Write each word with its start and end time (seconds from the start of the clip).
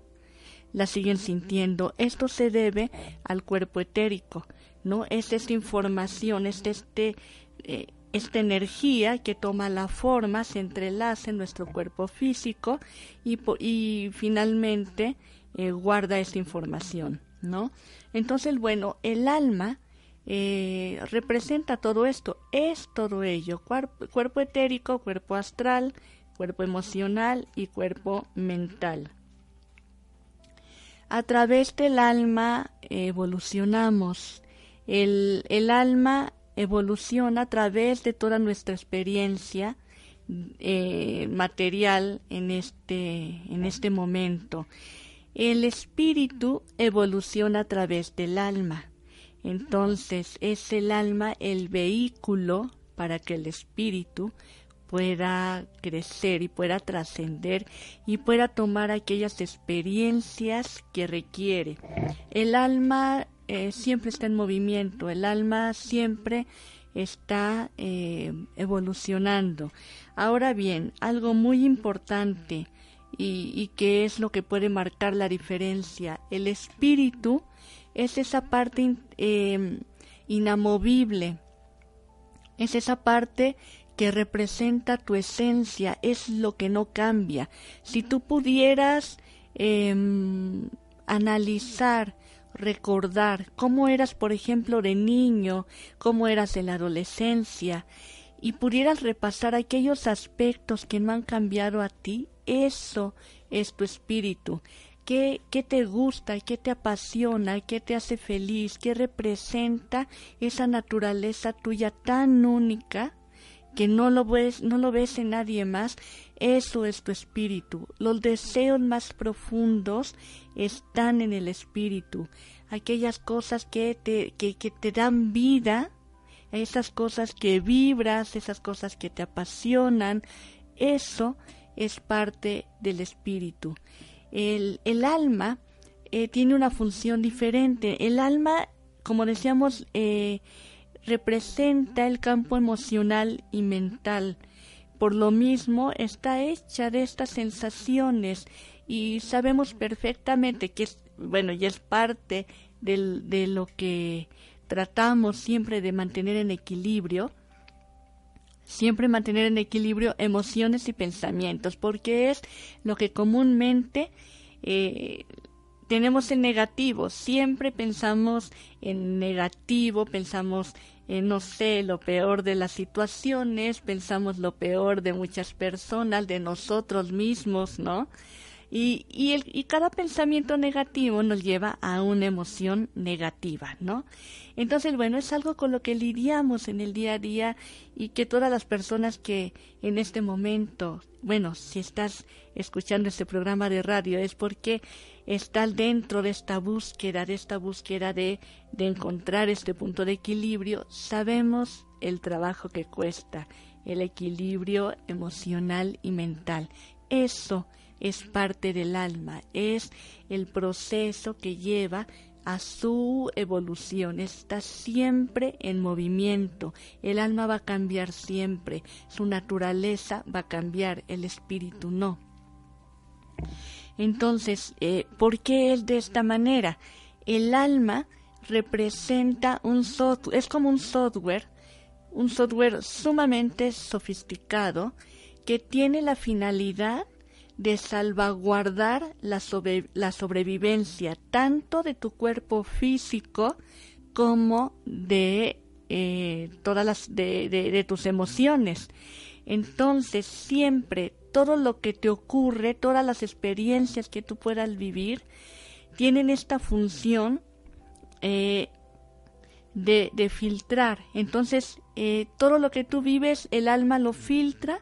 la 0.74 0.86
siguen 0.86 1.16
sintiendo. 1.16 1.94
Esto 1.96 2.28
se 2.28 2.50
debe 2.50 2.90
al 3.24 3.42
cuerpo 3.42 3.80
etérico 3.80 4.46
no 4.84 5.04
es 5.10 5.32
esta 5.32 5.52
información 5.52 6.46
es 6.46 6.62
este 6.64 7.16
eh, 7.64 7.88
esta 8.12 8.38
energía 8.38 9.18
que 9.18 9.34
toma 9.34 9.68
la 9.68 9.86
forma 9.86 10.44
se 10.44 10.60
entrelaza 10.60 11.30
en 11.30 11.36
nuestro 11.36 11.66
cuerpo 11.66 12.08
físico 12.08 12.80
y, 13.22 13.38
y 13.58 14.10
finalmente 14.12 15.16
eh, 15.56 15.72
guarda 15.72 16.18
esta 16.18 16.38
información 16.38 17.20
no 17.42 17.70
entonces 18.12 18.58
bueno 18.58 18.96
el 19.02 19.28
alma 19.28 19.78
eh, 20.30 21.00
representa 21.10 21.78
todo 21.78 22.04
esto, 22.04 22.36
es 22.52 22.90
todo 22.94 23.22
ello, 23.22 23.62
cuerpo, 23.62 24.40
etérico, 24.42 24.98
cuerpo 24.98 25.36
astral, 25.36 25.94
cuerpo 26.36 26.62
emocional 26.62 27.48
y 27.56 27.68
cuerpo 27.68 28.26
mental. 28.34 29.10
A 31.08 31.22
través 31.22 31.74
del 31.74 31.98
alma 31.98 32.70
evolucionamos. 32.82 34.42
El, 34.86 35.70
alma 35.70 36.34
evoluciona 36.56 37.42
a 37.42 37.46
través 37.46 38.02
de 38.02 38.12
toda 38.12 38.38
nuestra 38.38 38.74
experiencia 38.74 39.78
eh, 40.58 41.26
material 41.32 42.20
en 42.28 42.50
este, 42.50 43.40
en 43.48 43.64
este 43.64 43.88
momento. 43.88 44.66
El 45.34 45.64
espíritu 45.64 46.62
evoluciona 46.76 47.60
a 47.60 47.64
través 47.64 48.14
del 48.14 48.36
alma. 48.36 48.90
Entonces 49.44 50.36
es 50.40 50.72
el 50.72 50.90
alma 50.90 51.34
el 51.38 51.68
vehículo 51.68 52.70
para 52.96 53.18
que 53.18 53.34
el 53.34 53.46
espíritu 53.46 54.32
pueda 54.88 55.66
crecer 55.82 56.42
y 56.42 56.48
pueda 56.48 56.80
trascender 56.80 57.66
y 58.06 58.16
pueda 58.16 58.48
tomar 58.48 58.90
aquellas 58.90 59.40
experiencias 59.40 60.82
que 60.92 61.06
requiere. 61.06 61.76
El 62.30 62.54
alma 62.54 63.28
eh, 63.46 63.70
siempre 63.70 64.10
está 64.10 64.26
en 64.26 64.34
movimiento, 64.34 65.10
el 65.10 65.24
alma 65.24 65.74
siempre 65.74 66.46
está 66.94 67.70
eh, 67.76 68.32
evolucionando. 68.56 69.72
Ahora 70.16 70.54
bien, 70.54 70.92
algo 71.00 71.34
muy 71.34 71.64
importante 71.64 72.66
y, 73.16 73.52
y 73.54 73.68
que 73.68 74.04
es 74.04 74.18
lo 74.18 74.30
que 74.30 74.42
puede 74.42 74.70
marcar 74.70 75.14
la 75.14 75.28
diferencia, 75.28 76.18
el 76.30 76.46
espíritu 76.46 77.42
es 77.94 78.18
esa 78.18 78.42
parte 78.50 78.96
em, 79.16 79.80
inamovible, 80.26 81.38
es 82.58 82.74
esa 82.74 82.96
parte 83.02 83.56
que 83.96 84.10
representa 84.10 84.96
tu 84.96 85.16
esencia, 85.16 85.98
es 86.02 86.28
lo 86.28 86.56
que 86.56 86.68
no 86.68 86.92
cambia. 86.92 87.50
Si 87.82 88.02
tú 88.02 88.20
pudieras 88.20 89.18
em, 89.54 90.68
analizar, 91.06 92.16
recordar 92.54 93.50
cómo 93.56 93.88
eras, 93.88 94.14
por 94.14 94.32
ejemplo, 94.32 94.82
de 94.82 94.94
niño, 94.94 95.66
cómo 95.98 96.28
eras 96.28 96.56
en 96.56 96.66
la 96.66 96.74
adolescencia, 96.74 97.86
y 98.40 98.52
pudieras 98.52 99.02
repasar 99.02 99.54
aquellos 99.54 100.06
aspectos 100.06 100.86
que 100.86 101.00
no 101.00 101.12
han 101.12 101.22
cambiado 101.22 101.82
a 101.82 101.88
ti, 101.88 102.28
eso 102.46 103.14
es 103.50 103.74
tu 103.74 103.84
espíritu, 103.84 104.62
qué, 105.08 105.64
te 105.66 105.86
gusta, 105.86 106.38
qué 106.40 106.58
te 106.58 106.70
apasiona, 106.70 107.62
qué 107.62 107.80
te 107.80 107.94
hace 107.94 108.18
feliz, 108.18 108.76
qué 108.76 108.92
representa 108.92 110.06
esa 110.38 110.66
naturaleza 110.66 111.54
tuya 111.54 111.90
tan 111.90 112.44
única 112.44 113.14
que 113.74 113.88
no 113.88 114.10
lo 114.10 114.26
ves, 114.26 114.60
no 114.60 114.76
lo 114.76 114.92
ves 114.92 115.16
en 115.18 115.30
nadie 115.30 115.64
más, 115.64 115.96
eso 116.36 116.84
es 116.84 117.02
tu 117.02 117.10
espíritu. 117.10 117.88
Los 117.98 118.20
deseos 118.20 118.80
más 118.80 119.14
profundos 119.14 120.14
están 120.56 121.22
en 121.22 121.32
el 121.32 121.48
espíritu. 121.48 122.28
Aquellas 122.68 123.18
cosas 123.18 123.64
que 123.64 123.94
te, 123.94 124.32
que, 124.32 124.56
que 124.56 124.70
te 124.70 124.92
dan 124.92 125.32
vida, 125.32 125.90
esas 126.52 126.90
cosas 126.90 127.32
que 127.32 127.60
vibras, 127.60 128.36
esas 128.36 128.60
cosas 128.60 128.94
que 128.96 129.08
te 129.08 129.22
apasionan, 129.22 130.22
eso 130.76 131.38
es 131.76 131.98
parte 131.98 132.66
del 132.80 133.00
espíritu. 133.00 133.74
El, 134.32 134.80
el 134.84 135.04
alma 135.04 135.58
eh, 136.10 136.28
tiene 136.28 136.54
una 136.54 136.70
función 136.70 137.22
diferente. 137.22 138.06
El 138.06 138.18
alma, 138.18 138.68
como 139.02 139.26
decíamos, 139.26 139.86
eh, 139.94 140.40
representa 141.04 142.06
el 142.06 142.20
campo 142.20 142.56
emocional 142.56 143.44
y 143.52 143.62
mental. 143.62 144.36
Por 144.98 145.14
lo 145.14 145.30
mismo, 145.30 145.92
está 145.96 146.42
hecha 146.42 146.90
de 146.90 147.02
estas 147.02 147.30
sensaciones 147.30 148.46
y 148.86 149.20
sabemos 149.20 149.74
perfectamente 149.74 150.70
que 150.70 150.84
es, 150.84 150.98
bueno, 151.16 151.52
y 151.52 151.66
es 151.66 151.78
parte 151.78 152.46
del, 152.80 153.28
de 153.28 153.46
lo 153.46 153.66
que 153.66 154.28
tratamos 154.66 155.36
siempre 155.36 155.80
de 155.80 155.92
mantener 155.92 156.36
en 156.36 156.50
equilibrio, 156.50 157.30
siempre 158.68 159.08
mantener 159.08 159.46
en 159.46 159.56
equilibrio 159.56 160.14
emociones 160.18 160.88
y 160.88 160.92
pensamientos, 160.92 161.76
porque 161.76 162.30
es 162.30 162.42
lo 162.84 162.96
que 162.96 163.12
comúnmente 163.12 164.10
eh, 164.62 165.24
tenemos 165.88 166.30
en 166.30 166.42
negativo, 166.42 167.08
siempre 167.08 167.72
pensamos 167.72 168.52
en 168.82 169.18
negativo, 169.18 170.04
pensamos 170.04 170.74
en, 171.08 171.28
no 171.28 171.40
sé, 171.40 171.82
lo 171.82 171.98
peor 171.98 172.42
de 172.42 172.56
las 172.56 172.72
situaciones, 172.72 173.80
pensamos 173.80 174.36
lo 174.36 174.52
peor 174.52 175.00
de 175.00 175.14
muchas 175.14 175.54
personas, 175.54 176.26
de 176.26 176.38
nosotros 176.38 177.10
mismos, 177.10 177.78
¿no? 177.78 178.06
Y, 178.70 179.06
y, 179.08 179.32
el, 179.32 179.44
y 179.46 179.64
cada 179.64 179.90
pensamiento 179.90 180.58
negativo 180.58 181.22
nos 181.22 181.42
lleva 181.42 181.78
a 181.80 182.02
una 182.02 182.26
emoción 182.26 182.90
negativa, 182.94 183.76
¿no? 183.80 184.04
Entonces, 184.56 184.96
bueno, 184.96 185.18
es 185.18 185.32
algo 185.32 185.56
con 185.56 185.70
lo 185.70 185.82
que 185.82 185.94
lidiamos 185.94 186.68
en 186.68 186.80
el 186.80 186.92
día 186.92 187.14
a 187.14 187.18
día 187.18 187.56
y 187.94 188.10
que 188.10 188.26
todas 188.26 188.50
las 188.50 188.64
personas 188.64 189.18
que 189.18 189.54
en 189.82 189.98
este 189.98 190.20
momento, 190.20 191.00
bueno, 191.22 191.54
si 191.54 191.78
estás 191.78 192.26
escuchando 192.54 193.08
este 193.08 193.24
programa 193.24 193.70
de 193.70 193.82
radio 193.82 194.18
es 194.18 194.34
porque 194.34 194.82
estás 195.26 195.76
dentro 195.76 196.22
de 196.22 196.30
esta 196.30 196.58
búsqueda, 196.58 197.24
de 197.24 197.34
esta 197.34 197.56
búsqueda 197.56 198.12
de, 198.12 198.40
de 198.72 198.86
encontrar 198.88 199.48
este 199.48 199.74
punto 199.74 200.04
de 200.04 200.12
equilibrio, 200.12 200.86
sabemos 200.90 201.86
el 202.00 202.20
trabajo 202.20 202.68
que 202.68 202.84
cuesta, 202.84 203.46
el 203.84 204.02
equilibrio 204.02 204.94
emocional 205.06 205.98
y 206.02 206.10
mental. 206.10 206.68
Eso 207.10 207.66
es 208.00 208.22
parte 208.22 208.72
del 208.72 208.96
alma, 208.96 209.42
es 209.52 209.90
el 210.28 210.46
proceso 210.46 211.36
que 211.36 211.56
lleva 211.56 212.06
a 212.44 212.58
su 212.58 213.30
evolución, 213.36 214.20
está 214.20 214.60
siempre 214.60 215.56
en 215.60 215.80
movimiento, 215.80 216.72
el 217.02 217.18
alma 217.18 217.46
va 217.46 217.56
a 217.56 217.64
cambiar 217.64 218.12
siempre, 218.12 218.82
su 219.08 219.26
naturaleza 219.26 220.24
va 220.34 220.40
a 220.40 220.48
cambiar, 220.48 221.04
el 221.08 221.24
espíritu 221.24 221.90
no. 221.90 222.18
Entonces, 223.98 224.74
eh, 224.80 225.06
¿por 225.18 225.40
qué 225.40 225.72
es 225.72 225.84
de 225.84 225.98
esta 225.98 226.22
manera? 226.22 226.78
El 227.26 227.54
alma 227.54 228.06
representa 228.48 229.60
un 229.62 229.84
software, 229.84 230.38
es 230.38 230.48
como 230.48 230.68
un 230.68 230.78
software, 230.78 231.48
un 232.12 232.30
software 232.30 232.82
sumamente 232.82 233.72
sofisticado 233.72 234.94
que 235.44 235.58
tiene 235.58 236.00
la 236.00 236.14
finalidad 236.14 237.04
de 237.58 237.76
salvaguardar 237.76 239.16
la, 239.20 239.42
la 239.92 240.12
sobrevivencia 240.12 241.16
tanto 241.30 241.82
de 241.82 241.94
tu 241.94 242.10
cuerpo 242.10 242.62
físico 242.62 243.56
como 244.14 244.72
de 244.86 245.60
eh, 245.88 246.50
todas 246.62 246.86
las 246.86 247.14
de, 247.14 247.48
de, 247.48 247.84
tus 247.84 248.06
emociones. 248.06 248.88
Entonces 249.44 250.24
siempre 250.24 251.14
todo 251.32 251.56
lo 251.56 251.80
que 251.80 251.92
te 251.92 252.08
ocurre, 252.08 252.74
todas 252.74 253.04
las 253.04 253.22
experiencias 253.22 254.08
que 254.08 254.22
tú 254.22 254.36
puedas 254.36 254.76
vivir, 254.76 255.22
tienen 255.96 256.30
esta 256.30 256.60
función 256.60 257.40
eh, 258.20 258.68
de, 259.74 260.10
de, 260.12 260.28
filtrar. 260.28 261.00
Entonces, 261.12 261.80
eh, 261.96 262.26
todo 262.38 262.58
lo 262.58 262.70
que 262.70 262.84
tú 262.84 263.02
vives, 263.02 263.48
el 263.50 263.68
alma 263.68 263.98
lo 263.98 264.12
filtra 264.12 264.80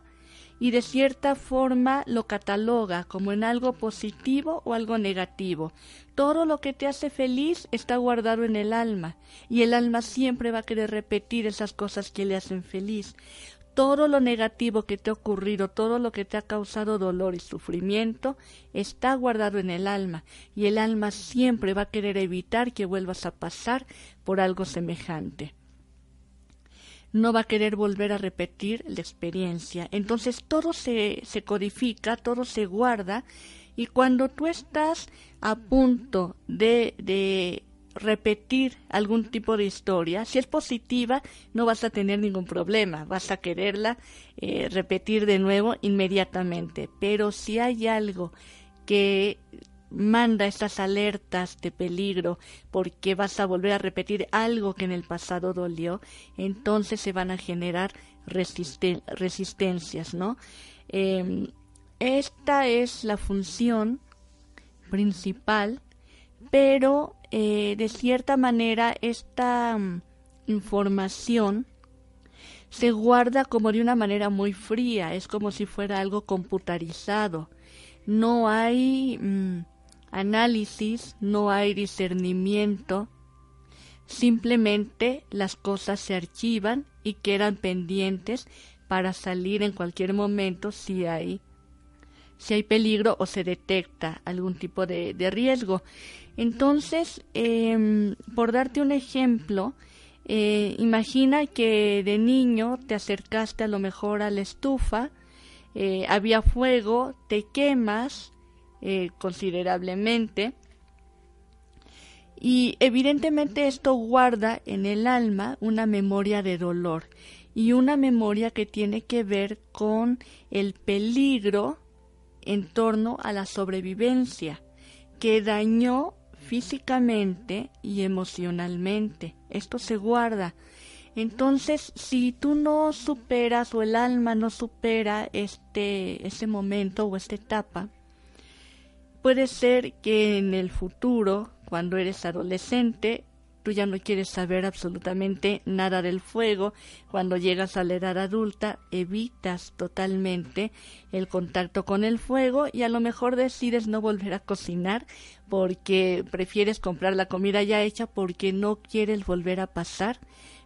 y 0.58 0.70
de 0.70 0.82
cierta 0.82 1.34
forma 1.34 2.02
lo 2.06 2.26
cataloga 2.26 3.04
como 3.04 3.32
en 3.32 3.44
algo 3.44 3.74
positivo 3.74 4.62
o 4.64 4.74
algo 4.74 4.98
negativo. 4.98 5.72
Todo 6.14 6.44
lo 6.44 6.58
que 6.58 6.72
te 6.72 6.86
hace 6.86 7.10
feliz 7.10 7.68
está 7.72 7.96
guardado 7.96 8.44
en 8.44 8.56
el 8.56 8.72
alma 8.72 9.16
y 9.48 9.62
el 9.62 9.74
alma 9.74 10.02
siempre 10.02 10.50
va 10.50 10.60
a 10.60 10.64
querer 10.64 10.90
repetir 10.90 11.46
esas 11.46 11.72
cosas 11.72 12.10
que 12.10 12.24
le 12.24 12.36
hacen 12.36 12.62
feliz. 12.62 13.14
Todo 13.74 14.08
lo 14.08 14.20
negativo 14.20 14.84
que 14.84 14.96
te 14.96 15.10
ha 15.10 15.12
ocurrido, 15.12 15.68
todo 15.68 15.98
lo 15.98 16.10
que 16.10 16.24
te 16.24 16.38
ha 16.38 16.42
causado 16.42 16.98
dolor 16.98 17.34
y 17.34 17.40
sufrimiento, 17.40 18.38
está 18.72 19.14
guardado 19.14 19.58
en 19.58 19.68
el 19.68 19.86
alma 19.86 20.24
y 20.54 20.64
el 20.64 20.78
alma 20.78 21.10
siempre 21.10 21.74
va 21.74 21.82
a 21.82 21.90
querer 21.90 22.16
evitar 22.16 22.72
que 22.72 22.86
vuelvas 22.86 23.26
a 23.26 23.32
pasar 23.32 23.84
por 24.24 24.40
algo 24.40 24.64
semejante 24.64 25.54
no 27.16 27.32
va 27.32 27.40
a 27.40 27.44
querer 27.44 27.76
volver 27.76 28.12
a 28.12 28.18
repetir 28.18 28.84
la 28.86 29.00
experiencia. 29.00 29.88
Entonces 29.90 30.44
todo 30.46 30.72
se, 30.72 31.22
se 31.24 31.42
codifica, 31.42 32.16
todo 32.16 32.44
se 32.44 32.66
guarda 32.66 33.24
y 33.74 33.86
cuando 33.86 34.28
tú 34.28 34.46
estás 34.46 35.08
a 35.40 35.56
punto 35.56 36.36
de, 36.46 36.94
de 36.98 37.62
repetir 37.94 38.76
algún 38.90 39.30
tipo 39.30 39.56
de 39.56 39.64
historia, 39.64 40.26
si 40.26 40.38
es 40.38 40.46
positiva, 40.46 41.22
no 41.54 41.64
vas 41.64 41.84
a 41.84 41.90
tener 41.90 42.18
ningún 42.18 42.44
problema, 42.44 43.04
vas 43.06 43.30
a 43.30 43.38
quererla 43.38 43.96
eh, 44.36 44.68
repetir 44.70 45.24
de 45.24 45.38
nuevo 45.38 45.76
inmediatamente. 45.80 46.90
Pero 47.00 47.32
si 47.32 47.58
hay 47.58 47.86
algo 47.86 48.32
que 48.84 49.38
manda 49.90 50.46
estas 50.46 50.80
alertas 50.80 51.58
de 51.60 51.70
peligro 51.70 52.38
porque 52.70 53.14
vas 53.14 53.38
a 53.40 53.46
volver 53.46 53.72
a 53.72 53.78
repetir 53.78 54.26
algo 54.32 54.74
que 54.74 54.84
en 54.84 54.92
el 54.92 55.04
pasado 55.04 55.52
dolió, 55.52 56.00
entonces 56.36 57.00
se 57.00 57.12
van 57.12 57.30
a 57.30 57.38
generar 57.38 57.92
resistencias, 58.26 60.14
¿no? 60.14 60.36
Em, 60.88 61.48
esta 61.98 62.66
es 62.66 63.04
la 63.04 63.16
función 63.16 64.00
principal, 64.90 65.80
pero 66.50 67.16
eh, 67.30 67.74
de 67.76 67.88
cierta 67.88 68.36
manera 68.36 68.94
esta 69.00 69.76
mm, 69.78 70.02
información 70.46 71.66
se 72.70 72.90
guarda 72.90 73.44
como 73.44 73.72
de 73.72 73.80
una 73.80 73.94
manera 73.94 74.28
muy 74.28 74.52
fría, 74.52 75.14
es 75.14 75.28
como 75.28 75.50
si 75.50 75.66
fuera 75.66 76.00
algo 76.00 76.22
computarizado. 76.22 77.48
No 78.06 78.48
hay 78.48 79.18
mm, 79.18 79.64
análisis, 80.16 81.16
no 81.20 81.50
hay 81.50 81.74
discernimiento, 81.74 83.08
simplemente 84.06 85.24
las 85.30 85.56
cosas 85.56 86.00
se 86.00 86.14
archivan 86.14 86.86
y 87.02 87.14
quedan 87.14 87.56
pendientes 87.56 88.48
para 88.88 89.12
salir 89.12 89.62
en 89.62 89.72
cualquier 89.72 90.14
momento 90.14 90.72
si 90.72 91.06
hay 91.06 91.40
si 92.38 92.54
hay 92.54 92.62
peligro 92.62 93.16
o 93.18 93.24
se 93.24 93.44
detecta 93.44 94.20
algún 94.26 94.56
tipo 94.56 94.86
de, 94.86 95.14
riesgo. 95.30 95.82
Entonces, 96.36 97.24
em, 97.32 98.14
por 98.34 98.52
darte 98.52 98.82
un 98.82 98.92
ejemplo, 98.92 99.72
eh, 100.26 100.76
imagina 100.78 101.46
que 101.46 102.02
de 102.04 102.18
niño 102.18 102.78
te 102.86 102.94
acercaste 102.94 103.64
a 103.64 103.68
lo 103.68 103.78
mejor 103.78 104.20
a 104.20 104.30
la 104.30 104.42
estufa, 104.42 105.10
eh, 105.74 106.04
había 106.10 106.42
fuego, 106.42 107.14
te 107.28 107.46
quemas, 107.54 108.32
eh, 108.80 109.10
considerablemente. 109.18 110.54
Y 112.38 112.76
evidentemente 112.80 113.66
esto 113.66 113.94
guarda 113.94 114.60
en 114.66 114.86
el 114.86 115.06
alma 115.06 115.56
una 115.60 115.86
memoria 115.86 116.42
de 116.42 116.58
dolor 116.58 117.04
y 117.54 117.72
una 117.72 117.96
memoria 117.96 118.50
que 118.50 118.66
tiene 118.66 119.02
que 119.02 119.24
ver 119.24 119.58
con 119.72 120.18
el 120.50 120.74
peligro 120.74 121.78
en 122.42 122.68
torno 122.68 123.16
a 123.22 123.32
la 123.32 123.46
sobrevivencia 123.46 124.62
que 125.18 125.40
dañó 125.40 126.14
físicamente 126.38 127.70
y 127.82 128.02
emocionalmente. 128.02 129.34
Esto 129.50 129.78
se 129.78 129.96
guarda. 129.96 130.54
Entonces, 131.16 131.92
si 131.96 132.32
tú 132.32 132.54
no 132.54 132.92
superas 132.92 133.74
o 133.74 133.82
el 133.82 133.96
alma 133.96 134.34
no 134.34 134.50
supera 134.50 135.30
este 135.32 136.26
ese 136.26 136.46
momento 136.46 137.06
o 137.06 137.16
esta 137.16 137.36
etapa, 137.36 137.88
Puede 139.26 139.48
ser 139.48 139.94
que 139.94 140.38
en 140.38 140.54
el 140.54 140.70
futuro, 140.70 141.50
cuando 141.68 141.96
eres 141.96 142.24
adolescente, 142.24 143.24
tú 143.64 143.72
ya 143.72 143.84
no 143.84 143.98
quieres 143.98 144.28
saber 144.28 144.64
absolutamente 144.64 145.62
nada 145.64 146.00
del 146.00 146.20
fuego. 146.20 146.74
Cuando 147.10 147.36
llegas 147.36 147.76
a 147.76 147.82
la 147.82 147.94
edad 147.94 148.18
adulta, 148.18 148.78
evitas 148.92 149.72
totalmente 149.76 150.70
el 151.10 151.26
contacto 151.26 151.84
con 151.84 152.04
el 152.04 152.20
fuego 152.20 152.66
y 152.72 152.82
a 152.84 152.88
lo 152.88 153.00
mejor 153.00 153.34
decides 153.34 153.88
no 153.88 154.00
volver 154.00 154.32
a 154.32 154.38
cocinar 154.38 155.08
porque 155.48 156.24
prefieres 156.30 156.78
comprar 156.78 157.16
la 157.16 157.26
comida 157.26 157.64
ya 157.64 157.82
hecha 157.82 158.06
porque 158.06 158.52
no 158.52 158.76
quieres 158.76 159.26
volver 159.26 159.58
a 159.58 159.66
pasar 159.66 160.20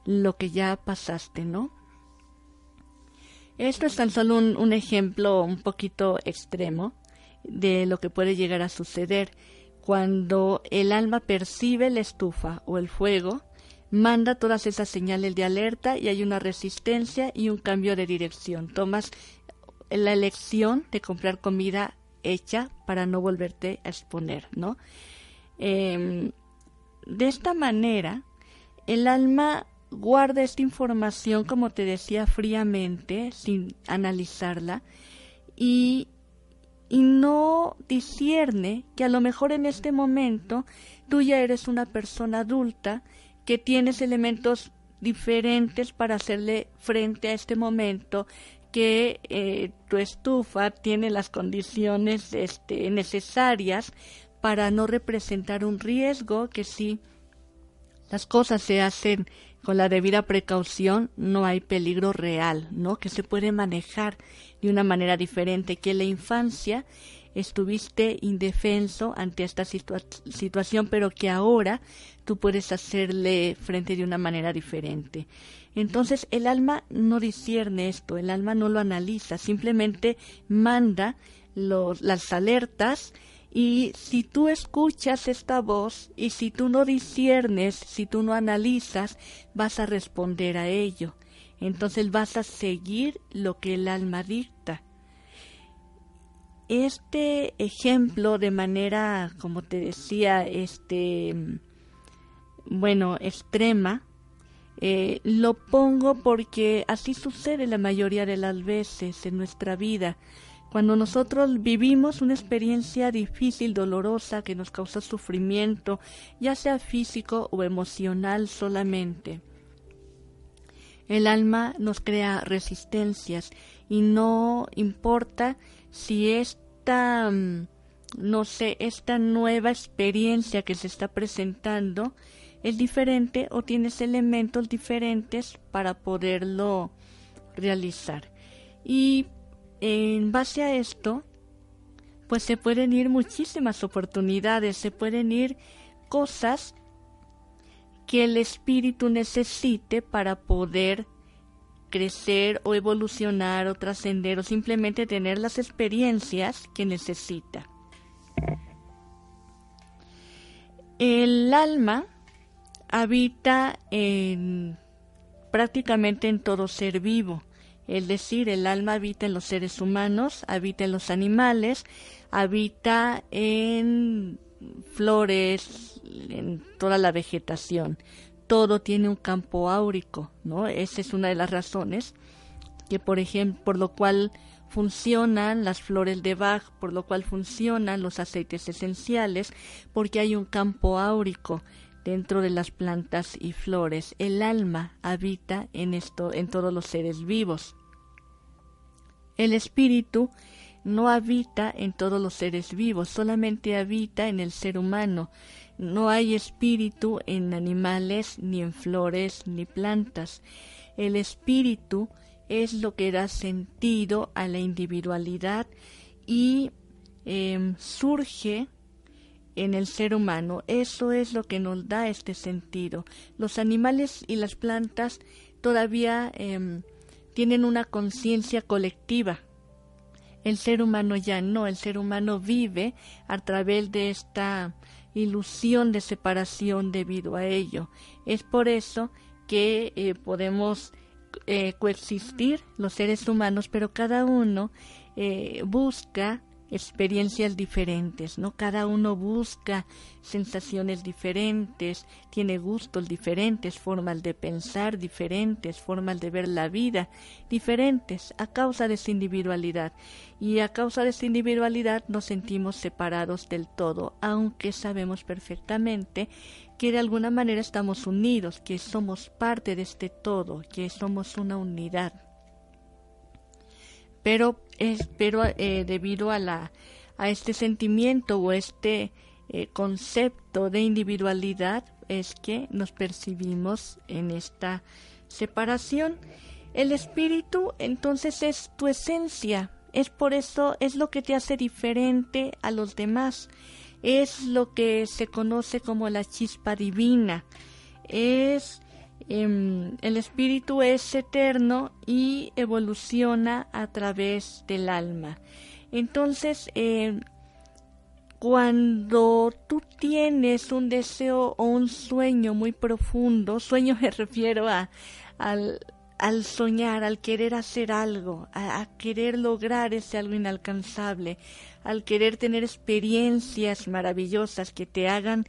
lo 0.05 0.37
que 0.37 0.51
ya 0.51 0.77
pasaste, 0.77 1.47
¿no? 1.47 1.73
Esto 3.57 3.87
es 3.87 3.97
tan 3.97 4.11
solo 4.11 4.37
un, 4.37 4.59
un 4.59 4.75
ejemplo 4.75 5.43
un 5.45 5.63
poquito 5.63 6.19
extremo, 6.27 6.93
de 7.45 7.87
lo 7.87 7.99
que 7.99 8.11
puede 8.11 8.37
llegar 8.37 8.63
a 8.63 8.69
suceder. 8.69 9.33
Cuando 9.81 10.63
el 10.71 10.93
alma 10.93 11.21
percibe 11.21 11.91
la 11.91 12.01
estufa 12.01 12.63
o 12.67 12.79
el 12.79 12.89
fuego, 12.89 13.43
manda 13.91 14.37
todas 14.37 14.67
esas 14.67 14.89
señales 14.89 15.35
de 15.35 15.45
alerta 15.45 15.99
y 15.99 16.09
hay 16.09 16.23
una 16.23 16.39
resistencia 16.39 17.33
y 17.35 17.49
un 17.49 17.59
cambio 17.59 17.97
de 17.97 18.07
dirección. 18.07 18.69
Tomas 18.69 19.11
la 19.91 20.13
elección 20.13 20.85
de 20.93 21.01
comprar 21.01 21.41
comida 21.41 21.97
hecha 22.23 22.71
para 22.87 23.07
no 23.07 23.21
volverte 23.21 23.81
a 23.85 23.89
exponer, 23.89 24.47
¿no? 24.53 24.77
Em, 25.59 26.33
de 27.07 27.29
esta 27.29 27.55
manera, 27.55 28.23
el 28.87 29.07
alma 29.09 29.67
guarda 29.91 30.43
esta 30.43 30.63
información, 30.63 31.45
como 31.45 31.71
te 31.71 31.85
decía, 31.85 32.27
fríamente, 32.27 33.33
sin 33.33 33.75
analizarla, 33.87 34.83
y, 35.57 36.09
y 36.91 37.03
no 37.03 37.77
discierne 37.89 38.85
que 38.97 39.05
a 39.05 39.09
lo 39.09 39.21
mejor 39.23 39.53
en 39.53 39.65
este 39.65 39.93
momento 39.93 40.67
tú 41.09 41.23
ya 41.23 41.39
eres 41.39 41.69
una 41.69 41.87
persona 41.87 42.41
adulta 42.41 43.03
que 43.47 43.57
tienes 43.57 44.03
elementos 44.03 44.73
diferentes 45.01 45.93
para 45.93 46.17
hacerle 46.17 46.67
frente 46.79 47.29
a 47.29 47.33
este 47.33 47.57
momento 47.57 48.27
que 48.73 49.21
eh, 49.29 49.71
tu 49.89 49.97
estufa 49.97 50.71
tiene 50.71 51.11
las 51.11 51.31
condiciones 51.31 52.35
este, 52.35 52.91
necesarias 52.91 53.93
para 54.41 54.71
no 54.73 54.87
representar 54.87 55.65
un 55.65 55.79
riesgo 55.79 56.49
que 56.49 56.65
si 56.65 56.99
las 58.11 58.27
cosas 58.27 58.63
se 58.63 58.83
hacen 58.83 59.27
con 59.63 59.77
la 59.77 59.89
debida 59.89 60.23
precaución 60.23 61.11
no 61.17 61.45
hay 61.45 61.61
peligro 61.61 62.13
real, 62.13 62.69
¿no? 62.73 62.97
Que 62.97 63.09
se 63.09 63.23
puede 63.23 63.53
manejar 63.53 64.17
de 64.63 64.71
una 64.71 64.85
manera 64.85 65.17
diferente, 65.17 65.77
que 65.77 65.93
en 65.93 65.99
la 65.99 66.05
infancia 66.05 66.85
estuviste 67.35 68.19
indefenso 68.23 69.15
ante 69.17 69.45
esta 69.45 69.65
situación, 69.65 70.89
pero 70.89 71.11
que 71.11 71.31
ahora 71.31 71.81
tú 72.25 72.37
puedes 72.37 72.73
hacerle 72.73 73.57
frente 73.61 73.97
de 73.97 74.05
una 74.05 74.19
manera 74.19 74.53
diferente. 74.53 75.27
Entonces 75.75 76.27
el 76.31 76.47
alma 76.47 76.83
no 76.91 77.21
discierne 77.21 77.89
esto, 77.89 78.19
el 78.19 78.31
alma 78.31 78.55
no 78.55 78.69
lo 78.69 78.81
analiza, 78.81 79.39
simplemente 79.39 80.17
manda 80.49 81.17
las 81.55 82.33
alertas 82.33 83.13
y 83.53 83.93
si 83.97 84.25
tú 84.25 84.49
escuchas 84.49 85.29
esta 85.29 85.61
voz 85.61 86.11
y 86.17 86.31
si 86.31 86.51
tú 86.51 86.69
no 86.69 86.85
disciernes, 86.85 87.77
si 87.77 88.07
tú 88.07 88.23
no 88.23 88.33
analizas, 88.33 89.19
vas 89.55 89.79
a 89.79 89.87
responder 89.87 90.57
a 90.57 90.69
ello. 90.69 91.15
Entonces 91.61 92.11
vas 92.11 92.37
a 92.37 92.43
seguir 92.43 93.21
lo 93.31 93.61
que 93.61 93.75
el 93.75 93.89
alma 93.89 94.23
dicta. 94.23 94.83
Este 96.69 97.55
ejemplo 97.59 98.39
de 98.39 98.51
manera, 98.51 99.31
como 99.39 99.63
te 99.63 99.81
decía, 99.81 100.47
este, 100.47 101.35
bueno, 102.65 103.17
extrema, 103.21 104.03
eh, 104.81 105.21
lo 105.25 105.55
pongo 105.55 106.15
porque 106.15 106.85
así 106.89 107.13
sucede 107.13 107.67
la 107.67 107.77
mayoría 107.77 108.25
de 108.25 108.37
las 108.37 108.65
veces 108.65 109.27
en 109.27 109.37
nuestra 109.37 109.77
vida. 109.77 110.17
Cuando 110.71 110.95
nosotros 110.95 111.63
vivimos 111.63 112.23
una 112.23 112.35
experiencia 112.35 113.11
difícil, 113.11 113.75
dolorosa, 113.75 114.43
que 114.43 114.55
nos 114.55 114.71
causa 114.71 115.01
sufrimiento, 115.01 115.99
ya 116.39 116.55
sea 116.55 116.79
físico 116.79 117.49
o 117.51 117.65
emocional 117.65 118.47
solamente, 118.47 119.41
el 121.11 121.27
alma 121.27 121.75
nos 121.77 122.01
crea 122.01 122.41
resistencias 122.41 123.51
y 123.89 124.01
no 124.01 124.69
importa 124.77 125.57
si 125.91 126.31
esta, 126.31 127.29
mm, 127.29 127.67
no 128.17 128.45
sé, 128.45 128.77
esta 128.79 129.19
nueva 129.19 129.71
experiencia 129.71 130.63
que 130.63 130.77
se 130.77 130.87
está 130.87 131.09
presentando 131.09 132.15
es 132.63 132.79
diferente 132.79 133.49
o 133.51 133.63
tienes 133.63 134.01
elementos 134.01 134.69
diferentes 134.69 135.59
para 135.73 135.95
poderlo 135.95 136.93
realizar. 137.57 138.31
Y 138.85 139.27
en 139.81 140.31
base 140.31 140.63
a 140.63 140.77
esto, 140.77 141.25
pues 142.29 142.45
se 142.45 142.57
pueden 142.57 142.93
ir 142.93 143.09
muchísimas 143.09 143.83
oportunidades, 143.83 144.77
se 144.77 144.93
pueden 144.93 145.33
ir 145.33 145.57
cosas 146.09 146.77
que 148.11 148.25
el 148.25 148.37
espíritu 148.39 149.09
necesite 149.09 150.03
para 150.03 150.35
poder 150.35 151.07
crecer 151.91 152.61
o 152.65 152.75
evolucionar 152.75 153.69
o 153.69 153.77
trascender 153.77 154.41
o 154.41 154.43
simplemente 154.43 155.07
tener 155.07 155.39
las 155.39 155.59
experiencias 155.59 156.65
que 156.75 156.87
necesita. 156.87 157.71
El 160.99 161.55
alma 161.55 162.07
habita 162.89 163.79
en 163.93 164.77
prácticamente 165.53 166.27
en 166.29 166.41
todo 166.41 166.67
ser 166.67 166.99
vivo. 166.99 167.45
Es 167.87 168.09
decir, 168.09 168.49
el 168.49 168.67
alma 168.67 168.95
habita 168.95 169.27
en 169.27 169.35
los 169.35 169.45
seres 169.45 169.81
humanos, 169.81 170.45
habita 170.49 170.83
en 170.83 170.91
los 170.91 171.11
animales, 171.11 171.85
habita 172.33 173.23
en 173.31 174.41
flores, 174.95 175.90
en 176.31 176.63
toda 176.79 176.99
la 176.99 177.13
vegetación. 177.13 177.99
Todo 178.47 178.81
tiene 178.81 179.09
un 179.09 179.17
campo 179.17 179.71
áurico, 179.71 180.31
¿no? 180.45 180.67
Esa 180.67 181.01
es 181.01 181.13
una 181.13 181.29
de 181.29 181.35
las 181.37 181.51
razones 181.51 182.15
que, 182.89 182.99
por 182.99 183.19
ejemplo, 183.19 183.63
por 183.65 183.79
lo 183.79 183.91
cual 183.91 184.33
funcionan 184.69 185.65
las 185.65 185.81
flores 185.81 186.23
de 186.23 186.35
Bach, 186.35 186.63
por 186.81 186.93
lo 186.93 187.05
cual 187.05 187.25
funcionan 187.25 188.03
los 188.03 188.19
aceites 188.19 188.69
esenciales, 188.69 189.53
porque 189.93 190.21
hay 190.21 190.37
un 190.37 190.45
campo 190.45 190.99
áurico 190.99 191.63
dentro 192.05 192.41
de 192.41 192.51
las 192.51 192.71
plantas 192.71 193.37
y 193.39 193.53
flores. 193.53 194.15
El 194.19 194.43
alma 194.43 194.97
habita 195.03 195.69
en 195.73 195.95
esto, 195.95 196.33
en 196.33 196.49
todos 196.49 196.73
los 196.73 196.87
seres 196.87 197.25
vivos. 197.25 197.77
El 199.37 199.53
espíritu 199.53 200.31
no 200.85 201.09
habita 201.09 201.73
en 201.75 201.93
todos 201.93 202.21
los 202.21 202.35
seres 202.35 202.75
vivos, 202.75 203.09
solamente 203.09 203.77
habita 203.77 204.29
en 204.29 204.41
el 204.41 204.51
ser 204.51 204.79
humano. 204.79 205.31
No 205.81 206.11
hay 206.11 206.35
espíritu 206.35 207.21
en 207.25 207.55
animales, 207.55 208.39
ni 208.39 208.61
en 208.61 208.75
flores, 208.75 209.47
ni 209.47 209.65
plantas. 209.65 210.43
El 210.99 211.17
espíritu 211.17 212.11
es 212.51 212.75
lo 212.75 212.95
que 212.95 213.11
da 213.11 213.29
sentido 213.29 214.31
a 214.35 214.47
la 214.47 214.59
individualidad 214.59 215.67
y 216.27 216.71
em, 217.25 217.77
surge 217.79 218.69
en 219.57 219.73
el 219.73 219.87
ser 219.87 220.15
humano. 220.15 220.63
Eso 220.67 221.13
es 221.13 221.33
lo 221.33 221.45
que 221.45 221.61
nos 221.61 221.89
da 221.89 222.09
este 222.09 222.35
sentido. 222.35 223.07
Los 223.39 223.59
animales 223.59 224.23
y 224.27 224.37
las 224.37 224.57
plantas 224.57 225.19
todavía 225.63 226.31
em, 226.35 226.83
tienen 227.33 227.65
una 227.65 227.85
conciencia 227.85 228.61
colectiva. 228.61 229.41
El 230.45 230.59
ser 230.59 230.83
humano 230.83 231.17
ya 231.17 231.41
no, 231.41 231.67
el 231.67 231.77
ser 231.77 231.97
humano 231.97 232.39
vive 232.39 232.93
a 233.29 233.39
través 233.39 233.91
de 233.91 234.11
esta 234.11 234.75
ilusión 235.15 235.93
de 235.93 236.01
separación 236.01 236.93
debido 236.93 237.37
a 237.37 237.45
ello. 237.45 237.91
Es 238.27 238.43
por 238.43 238.69
eso 238.69 239.11
que 239.47 239.93
eh, 239.97 240.15
podemos 240.15 240.93
eh, 241.47 241.75
coexistir 241.79 242.61
los 242.77 242.93
seres 242.93 243.29
humanos, 243.29 243.69
pero 243.69 243.93
cada 243.93 244.25
uno 244.25 244.71
eh, 245.17 245.63
busca 245.67 246.43
experiencias 246.71 247.57
diferentes, 247.57 248.39
¿no? 248.39 248.53
Cada 248.53 248.87
uno 248.87 249.17
busca 249.17 249.87
sensaciones 250.23 251.03
diferentes, 251.03 252.07
tiene 252.31 252.59
gustos 252.59 253.09
diferentes, 253.09 253.79
formas 253.79 254.23
de 254.23 254.35
pensar 254.35 254.99
diferentes, 254.99 255.81
formas 255.81 256.21
de 256.21 256.31
ver 256.31 256.49
la 256.49 256.69
vida 256.69 257.09
diferentes 257.49 258.35
a 258.39 258.47
causa 258.47 258.89
de 258.89 258.97
su 258.97 259.11
individualidad. 259.11 259.93
Y 260.39 260.61
a 260.61 260.69
causa 260.69 261.05
de 261.05 261.13
su 261.13 261.27
individualidad 261.27 262.05
nos 262.09 262.27
sentimos 262.27 262.77
separados 262.77 263.49
del 263.49 263.67
todo, 263.67 264.15
aunque 264.21 264.73
sabemos 264.73 265.25
perfectamente 265.25 266.29
que 266.79 266.93
de 266.93 266.99
alguna 266.99 267.31
manera 267.31 267.61
estamos 267.61 268.07
unidos, 268.07 268.61
que 268.61 268.79
somos 268.79 269.29
parte 269.29 269.77
de 269.77 269.83
este 269.83 270.09
todo, 270.09 270.63
que 270.73 270.89
somos 270.89 271.37
una 271.37 271.57
unidad 271.57 272.31
pero 274.23 274.61
es 274.81 275.09
pero 275.17 275.45
eh, 275.45 275.85
debido 275.87 276.33
a 276.33 276.41
la 276.41 276.73
a 277.17 277.29
este 277.29 277.53
sentimiento 277.53 278.41
o 278.41 278.51
este 278.51 279.13
eh, 279.51 279.69
concepto 279.73 280.71
de 280.71 280.81
individualidad 280.81 281.85
es 282.09 282.35
que 282.35 282.67
nos 282.71 282.93
percibimos 282.93 283.99
en 284.09 284.31
esta 284.31 284.83
separación. 285.29 286.17
El 286.73 286.93
espíritu 286.93 287.75
entonces 287.79 288.43
es 288.43 288.71
tu 288.77 288.89
esencia. 288.89 289.71
Es 289.93 290.09
por 290.09 290.33
eso 290.33 290.77
es 290.81 290.97
lo 290.97 291.11
que 291.11 291.21
te 291.21 291.35
hace 291.35 291.59
diferente 291.59 292.53
a 292.63 292.71
los 292.71 292.97
demás. 292.97 293.51
Es 294.03 294.43
lo 294.45 294.73
que 294.73 295.07
se 295.07 295.27
conoce 295.27 295.81
como 295.81 296.09
la 296.09 296.25
chispa 296.25 296.75
divina. 296.75 297.45
Es 298.09 298.81
Em, 299.33 299.97
el 300.03 300.17
espíritu 300.17 300.83
es 300.83 301.15
eterno 301.15 301.93
y 302.05 302.53
evoluciona 302.57 303.69
a 303.73 303.87
través 303.87 304.65
del 304.67 304.89
alma. 304.89 305.39
Entonces, 305.93 306.69
em, 306.75 307.21
cuando 308.41 309.53
tú 309.69 309.83
tienes 310.01 310.73
un 310.73 310.89
deseo 310.89 311.55
o 311.59 311.65
un 311.65 311.87
sueño 311.87 312.55
muy 312.55 312.73
profundo, 312.73 313.61
sueño 313.61 313.97
me 314.01 314.11
refiero 314.11 314.69
a, 314.69 314.91
al 315.39 315.79
soñar, 316.45 317.05
al 317.05 317.19
querer 317.19 317.55
hacer 317.55 317.93
algo, 317.93 318.49
a, 318.53 318.87
querer 318.99 319.39
lograr 319.39 319.95
ese 319.95 320.19
algo 320.19 320.35
inalcanzable, 320.35 321.39
al 321.83 322.05
querer 322.05 322.37
tener 322.37 322.63
experiencias 322.63 323.89
maravillosas 323.89 324.73
que 324.73 324.87
te 324.87 325.09
hagan 325.09 325.47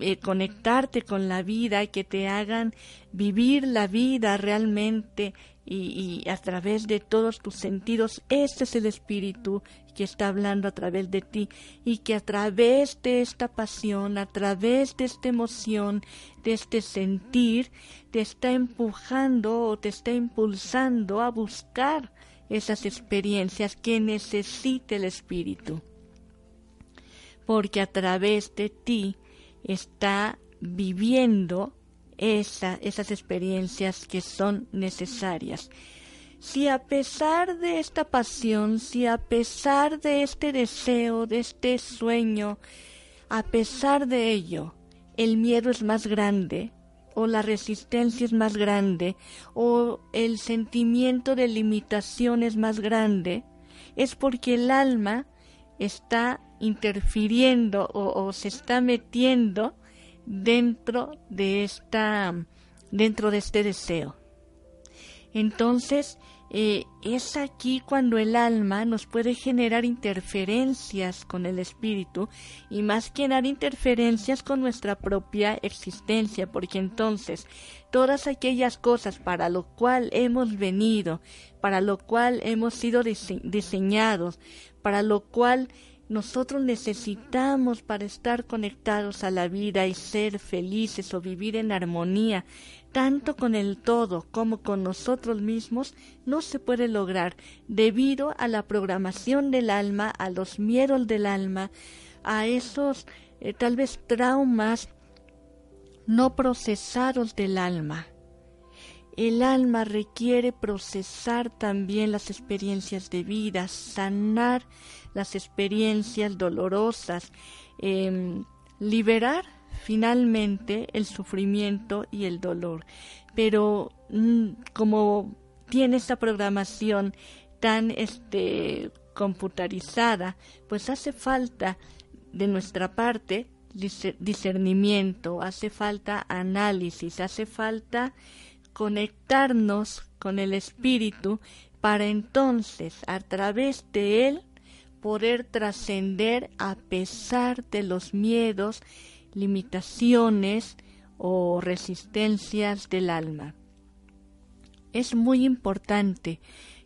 eh, 0.00 0.18
conectarte 0.18 1.02
con 1.02 1.28
la 1.28 1.42
vida 1.42 1.82
y 1.82 1.88
que 1.88 2.04
te 2.04 2.28
hagan 2.28 2.74
vivir 3.12 3.66
la 3.66 3.86
vida 3.86 4.36
realmente 4.36 5.34
y, 5.70 6.24
a 6.28 6.36
través 6.38 6.86
de 6.86 7.00
todos 7.00 7.40
tus 7.40 7.54
sentidos. 7.54 8.22
Este 8.28 8.64
es 8.64 8.74
el 8.74 8.86
espíritu 8.86 9.62
que 9.94 10.04
está 10.04 10.28
hablando 10.28 10.66
a 10.68 10.72
través 10.72 11.10
de 11.10 11.20
ti 11.20 11.48
y 11.84 11.98
que 11.98 12.14
a 12.14 12.20
través 12.20 13.00
de 13.02 13.20
esta 13.20 13.48
pasión, 13.48 14.16
a 14.16 14.26
través 14.26 14.96
de 14.96 15.04
esta 15.04 15.28
emoción, 15.28 16.02
de 16.42 16.54
este 16.54 16.80
sentir, 16.80 17.70
te 18.10 18.20
está 18.20 18.52
empujando 18.52 19.62
o 19.62 19.78
te 19.78 19.90
está 19.90 20.12
impulsando 20.12 21.20
a 21.20 21.30
buscar 21.30 22.12
esas 22.48 22.86
experiencias 22.86 23.76
que 23.76 24.00
necesita 24.00 24.96
el 24.96 25.04
espíritu. 25.04 25.82
Porque 27.44 27.80
a 27.80 27.86
través 27.86 28.54
de 28.54 28.70
ti 28.70 29.16
está 29.64 30.38
viviendo 30.60 31.77
esas 32.18 33.10
experiencias 33.10 34.06
que 34.06 34.20
son 34.20 34.68
necesarias. 34.72 35.70
Si 36.40 36.68
a 36.68 36.80
pesar 36.80 37.58
de 37.58 37.80
esta 37.80 38.04
pasión, 38.04 38.78
si 38.78 39.06
a 39.06 39.18
pesar 39.18 40.00
de 40.00 40.22
este 40.22 40.52
deseo, 40.52 41.26
de 41.26 41.40
este 41.40 41.78
sueño, 41.78 42.58
a 43.28 43.42
pesar 43.42 44.06
de 44.06 44.30
ello, 44.30 44.74
el 45.16 45.36
miedo 45.36 45.70
es 45.70 45.82
más 45.82 46.06
grande, 46.06 46.72
o 47.14 47.26
la 47.26 47.42
resistencia 47.42 48.24
es 48.24 48.32
más 48.32 48.56
grande, 48.56 49.16
o 49.54 50.00
el 50.12 50.38
sentimiento 50.38 51.34
de 51.34 51.48
limitación 51.48 52.44
es 52.44 52.56
más 52.56 52.78
grande, 52.78 53.42
es 53.96 54.14
porque 54.14 54.54
el 54.54 54.70
alma 54.70 55.26
está 55.80 56.40
interfiriendo 56.60 57.88
o, 57.92 58.32
se 58.32 58.48
está 58.48 58.80
metiendo 58.80 59.74
dentro 60.28 61.12
de 61.30 61.64
esta 61.64 62.34
dentro 62.90 63.30
de 63.30 63.38
este 63.38 63.62
deseo. 63.62 64.14
Entonces, 65.32 66.18
eh, 66.50 66.84
es 67.02 67.36
aquí 67.36 67.82
cuando 67.84 68.16
el 68.16 68.34
alma 68.34 68.86
nos 68.86 69.06
puede 69.06 69.34
generar 69.34 69.84
interferencias 69.84 71.26
con 71.26 71.44
el 71.44 71.58
espíritu 71.58 72.30
y 72.70 72.82
más 72.82 73.10
que 73.10 73.28
nada 73.28 73.46
interferencias 73.46 74.42
con 74.42 74.60
nuestra 74.60 74.96
propia 74.96 75.58
existencia, 75.60 76.50
porque 76.50 76.78
entonces 76.78 77.46
todas 77.90 78.26
aquellas 78.26 78.78
cosas 78.78 79.18
para 79.18 79.50
lo 79.50 79.64
cual 79.64 80.08
hemos 80.12 80.56
venido, 80.56 81.20
para 81.60 81.82
lo 81.82 81.98
cual 81.98 82.40
hemos 82.42 82.74
sido 82.74 83.02
diseñados, 83.02 84.40
para 84.80 85.02
lo 85.02 85.20
cual 85.20 85.68
nosotros 86.08 86.62
necesitamos 86.62 87.82
para 87.82 88.04
estar 88.04 88.46
conectados 88.46 89.24
a 89.24 89.30
la 89.30 89.48
vida 89.48 89.86
y 89.86 89.94
ser 89.94 90.38
felices 90.38 91.12
o 91.12 91.20
vivir 91.20 91.56
en 91.56 91.70
armonía, 91.70 92.44
tanto 92.92 93.36
con 93.36 93.54
el 93.54 93.76
todo 93.76 94.26
como 94.30 94.62
con 94.62 94.82
nosotros 94.82 95.42
mismos, 95.42 95.94
no 96.24 96.40
se 96.40 96.58
puede 96.58 96.88
lograr 96.88 97.36
debido 97.68 98.34
a 98.38 98.48
la 98.48 98.62
programación 98.62 99.50
del 99.50 99.70
alma, 99.70 100.08
a 100.10 100.30
los 100.30 100.58
miedos 100.58 101.06
del 101.06 101.26
alma, 101.26 101.70
a 102.24 102.46
esos 102.46 103.06
eh, 103.40 103.52
tal 103.52 103.76
vez 103.76 104.00
traumas 104.06 104.88
no 106.06 106.34
procesados 106.34 107.36
del 107.36 107.58
alma. 107.58 108.06
El 109.18 109.42
alma 109.42 109.82
requiere 109.82 110.52
procesar 110.52 111.50
también 111.50 112.12
las 112.12 112.30
experiencias 112.30 113.10
de 113.10 113.24
vida, 113.24 113.66
sanar 113.66 114.62
las 115.12 115.34
experiencias 115.34 116.38
dolorosas, 116.38 117.32
em, 117.78 118.44
liberar 118.78 119.44
finalmente 119.82 120.86
el 120.92 121.04
sufrimiento 121.04 122.06
y 122.12 122.26
el 122.26 122.40
dolor. 122.40 122.86
Pero 123.34 123.90
mm, 124.08 124.50
como 124.72 125.34
tiene 125.68 125.96
esta 125.96 126.14
programación 126.14 127.12
tan 127.58 127.90
este, 127.90 128.92
computarizada, 129.14 130.36
pues 130.68 130.88
hace 130.90 131.12
falta 131.12 131.76
de 132.32 132.46
nuestra 132.46 132.94
parte 132.94 133.48
discernimiento, 133.74 135.42
hace 135.42 135.70
falta 135.70 136.24
análisis, 136.28 137.18
hace 137.18 137.46
falta 137.46 138.14
conectarnos 138.78 140.02
con 140.20 140.38
el 140.38 140.54
espíritu 140.54 141.40
para 141.80 142.06
entonces 142.06 142.94
a 143.08 143.18
través 143.18 143.84
de 143.92 144.28
él 144.28 144.42
poder 145.00 145.42
trascender 145.42 146.50
a 146.58 146.76
pesar 146.76 147.64
de 147.70 147.82
los 147.82 148.14
miedos, 148.14 148.80
limitaciones 149.34 150.76
o 151.16 151.60
resistencias 151.60 152.88
del 152.88 153.10
alma. 153.10 153.56
Es 154.92 155.16
muy 155.16 155.44
importante 155.44 156.38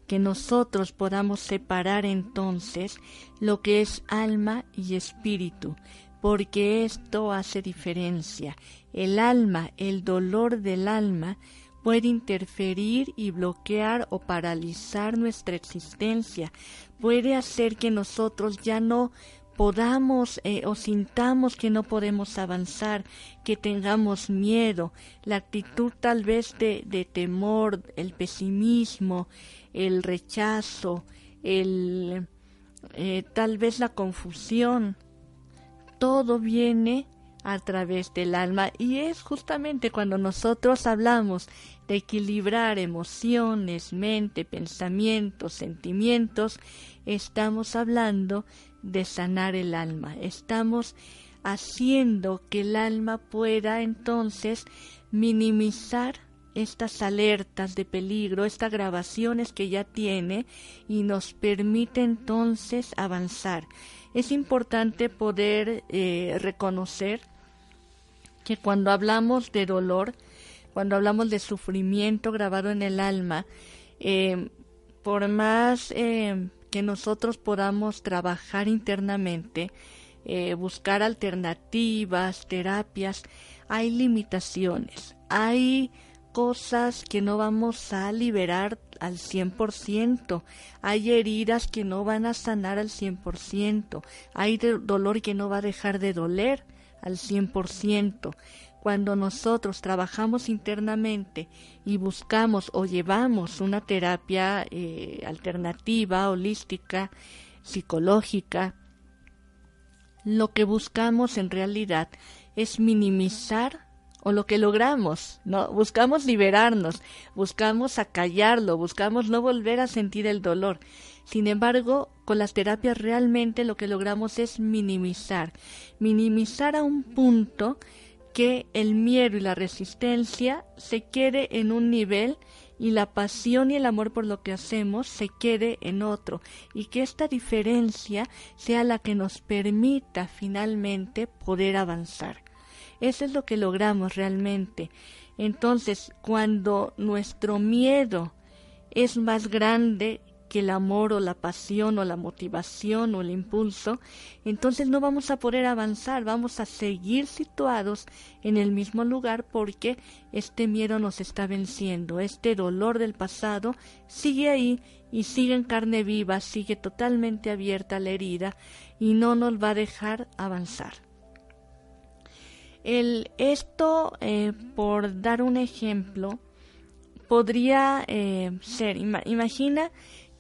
que 0.07 0.19
nosotros 0.19 0.93
podamos 0.93 1.41
separar 1.41 2.07
entonces 2.07 2.97
lo 3.39 3.61
que 3.61 3.83
es 3.83 4.03
alma 4.09 4.65
y 4.75 4.95
espíritu, 4.95 5.77
porque 6.23 6.87
esto 6.87 7.33
hace 7.33 7.61
diferencia. 7.61 8.57
El 8.95 9.19
alma, 9.19 9.73
el 9.77 10.05
dolor 10.05 10.63
del 10.63 10.89
alma, 10.89 11.37
puede 11.83 12.09
interferir 12.09 13.13
y 13.17 13.31
bloquear 13.31 14.07
o 14.11 14.19
paralizar 14.19 15.19
nuestra 15.19 15.57
existencia, 15.57 16.53
puede 17.01 17.35
hacer 17.35 17.77
que 17.77 17.91
nosotros 17.91 18.59
ya 18.59 18.81
no 18.81 19.13
podamos 19.57 20.41
eh, 20.45 20.63
o 20.65 20.75
sintamos 20.75 21.57
que 21.57 21.71
no 21.71 21.83
podemos 21.83 22.39
avanzar, 22.39 23.05
que 23.45 23.57
tengamos 23.57 24.31
miedo, 24.31 24.93
la 25.25 25.37
actitud 25.37 25.93
tal 26.01 26.25
vez 26.25 26.57
de, 26.59 26.83
de 26.87 27.05
temor, 27.05 27.83
el 27.97 28.13
pesimismo, 28.13 29.29
el 29.73 30.03
rechazo, 30.03 31.05
el, 31.43 32.27
eh, 32.95 33.25
tal 33.35 33.59
vez 33.59 33.79
la 33.79 33.91
confusión, 33.91 34.97
todo 35.99 36.39
viene 36.39 37.07
a 37.45 37.59
través 37.59 38.15
del 38.15 38.35
alma 38.35 38.71
y 38.79 38.99
es 38.99 39.23
justamente 39.23 39.91
cuando 39.91 40.19
nosotros 40.19 40.87
hablamos 40.87 41.49
de 41.89 41.97
equilibrar 41.97 42.79
emociones, 42.79 43.93
mente, 43.93 44.45
pensamientos, 44.45 45.53
sentimientos, 45.53 46.61
estamos 47.07 47.75
hablando 47.77 48.45
de 48.83 49.05
sanar 49.05 49.55
el 49.55 49.75
alma, 49.75 50.17
estamos 50.21 50.95
haciendo 51.43 52.43
que 52.49 52.61
el 52.61 52.77
alma 52.77 53.19
pueda 53.19 53.83
entonces 53.83 54.65
minimizar 55.11 56.21
estas 56.55 57.03
alertas 57.03 57.75
de 57.75 57.85
peligro, 57.85 58.45
estas 58.45 58.71
grabaciones 58.71 59.53
que 59.53 59.69
ya 59.69 59.85
tiene 59.85 60.47
y 60.89 61.03
nos 61.03 61.33
permite 61.33 62.03
entonces 62.03 62.93
avanzar. 62.97 63.67
Es 64.15 64.31
importante 64.31 65.09
poder 65.09 65.85
eh, 65.89 66.37
reconocer 66.41 67.21
que 68.45 68.57
cuando 68.57 68.91
hablamos 68.91 69.53
de 69.53 69.67
dolor, 69.67 70.15
cuando 70.73 70.97
hablamos 70.97 71.31
de 71.31 71.39
sufrimiento 71.39 72.33
grabado 72.33 72.71
en 72.71 72.83
el 72.83 73.01
alma, 73.01 73.47
eh, 74.01 74.49
por 75.03 75.29
más 75.29 75.93
eh, 75.93 76.49
que 76.71 76.83
nosotros 76.83 77.39
podamos 77.39 78.03
trabajar 78.03 78.69
internamente, 78.69 79.71
eh, 80.25 80.55
buscar 80.55 81.03
alternativas, 81.03 82.47
terapias, 82.47 83.23
hay 83.69 83.91
limitaciones, 83.91 85.17
hay 85.29 85.91
cosas 86.33 87.05
que 87.05 87.21
no 87.21 87.37
vamos 87.37 87.93
a 87.93 88.11
liberar 88.13 88.79
al 89.01 89.19
100%, 89.19 90.43
hay 90.81 91.11
heridas 91.11 91.69
que 91.69 91.85
no 91.85 92.05
van 92.05 92.25
a 92.25 92.35
sanar 92.35 92.79
al 92.79 92.89
100%, 92.89 94.03
hay 94.33 94.57
dolor 94.57 95.21
que 95.21 95.35
no 95.35 95.49
va 95.49 95.59
a 95.59 95.63
dejar 95.63 95.99
de 95.99 96.13
doler, 96.13 96.65
al 97.03 97.17
100%. 97.17 98.35
Cuando 98.81 99.15
nosotros 99.15 99.81
trabajamos 99.81 100.49
internamente 100.49 101.49
y 101.85 101.99
buscamos 101.99 102.71
o 102.73 102.85
llevamos 102.85 103.61
una 103.61 103.81
terapia 103.81 104.67
eh, 104.71 105.23
alternativa, 105.27 106.31
holística, 106.31 107.11
psicológica, 107.63 108.75
lo 110.25 110.53
que 110.53 110.65
buscamos 110.65 111.39
en 111.39 111.51
realidad 111.51 112.09
es 112.57 112.81
minimizar 112.81 113.87
o 114.25 114.33
lo 114.33 114.47
que 114.47 114.59
logramos, 114.59 115.41
¿no? 115.45 115.73
Buscamos 115.73 116.25
liberarnos, 116.25 117.03
buscamos 117.35 117.99
acallarlo, 117.99 118.77
buscamos 118.77 119.29
no 119.29 119.43
volver 119.43 119.81
a 119.81 119.89
sentir 119.89 120.27
el 120.27 120.43
dolor. 120.43 120.79
Sin 121.25 121.47
embargo, 121.47 122.11
con 122.25 122.39
las 122.39 122.55
terapias 122.55 122.99
realmente 122.99 123.65
lo 123.65 123.77
que 123.77 123.89
logramos 123.89 124.39
es 124.39 124.61
minimizar, 124.61 125.53
minimizar 125.99 126.77
a 126.77 126.83
un 126.83 127.03
punto 127.03 127.79
que 128.33 128.67
el 128.73 128.95
miedo 128.95 129.37
y 129.37 129.41
la 129.41 129.55
resistencia 129.55 130.65
se 130.77 131.03
quede 131.05 131.59
en 131.59 131.71
un 131.71 131.91
nivel 131.91 132.39
y 132.79 132.91
la 132.91 133.13
pasión 133.13 133.71
y 133.71 133.77
el 133.77 133.87
amor 133.87 134.13
por 134.13 134.27
lo 134.27 134.43
que 134.43 134.53
hacemos 134.53 135.07
se 135.07 135.29
quede 135.29 135.79
en 135.81 136.03
otro 136.03 136.41
y 136.75 136.87
que 136.87 137.03
esta 137.03 137.29
diferencia 137.29 138.29
sea 138.57 138.85
la 138.85 138.99
que 138.99 139.15
nos 139.15 139.41
permita 139.41 140.27
finalmente 140.27 141.27
poder 141.27 141.77
avanzar. 141.77 142.43
Eso 143.01 143.25
es 143.25 143.33
lo 143.33 143.45
que 143.45 143.57
logramos 143.57 144.15
realmente. 144.15 144.91
Entonces, 145.39 146.13
cuando 146.23 146.95
nuestro 146.97 147.59
miedo 147.59 148.33
es 148.91 149.17
más 149.17 149.49
grande 149.49 150.21
que 150.53 150.59
el 150.59 150.69
amor 150.69 151.15
o 151.15 151.21
la 151.21 151.33
pasión 151.33 151.99
o 151.99 152.05
la 152.05 152.17
motivación 152.17 153.15
o 153.15 153.23
el 153.23 153.31
impulso, 153.31 154.01
entonces 154.45 154.87
no 154.87 155.01
vamos 155.01 155.31
a 155.31 155.39
poder 155.39 155.65
avanzar, 155.65 156.25
vamos 156.25 156.61
a 156.61 156.67
seguir 156.67 157.27
situados 157.27 158.05
en 158.43 158.59
el 158.59 158.71
mismo 158.71 159.03
lugar 159.03 159.47
porque 159.51 159.97
este 160.31 160.69
miedo 160.69 160.99
nos 160.99 161.23
está 161.23 161.47
venciendo, 161.47 162.21
este 162.21 162.55
dolor 162.55 162.99
del 162.99 163.15
pasado 163.15 163.75
sigue 164.09 164.51
ahí 164.51 164.83
y 165.11 165.23
sigue 165.23 165.55
en 165.55 165.65
carne 165.65 166.05
viva, 166.05 166.39
sigue 166.41 166.77
totalmente 166.77 167.51
abierta 167.51 167.99
la 167.99 168.11
herida 168.11 168.55
y 169.01 169.15
no 169.15 169.35
nos 169.35 169.55
va 169.55 169.71
a 169.71 169.75
dejar 169.75 170.29
avanzar. 170.37 170.93
El, 172.85 173.31
esto, 173.39 174.13
eh, 174.21 174.53
por 174.77 175.23
dar 175.23 175.41
un 175.41 175.57
ejemplo, 175.57 176.41
podría 177.33 178.05
eh, 178.09 178.59
ser, 178.61 178.99
imagina 178.99 179.91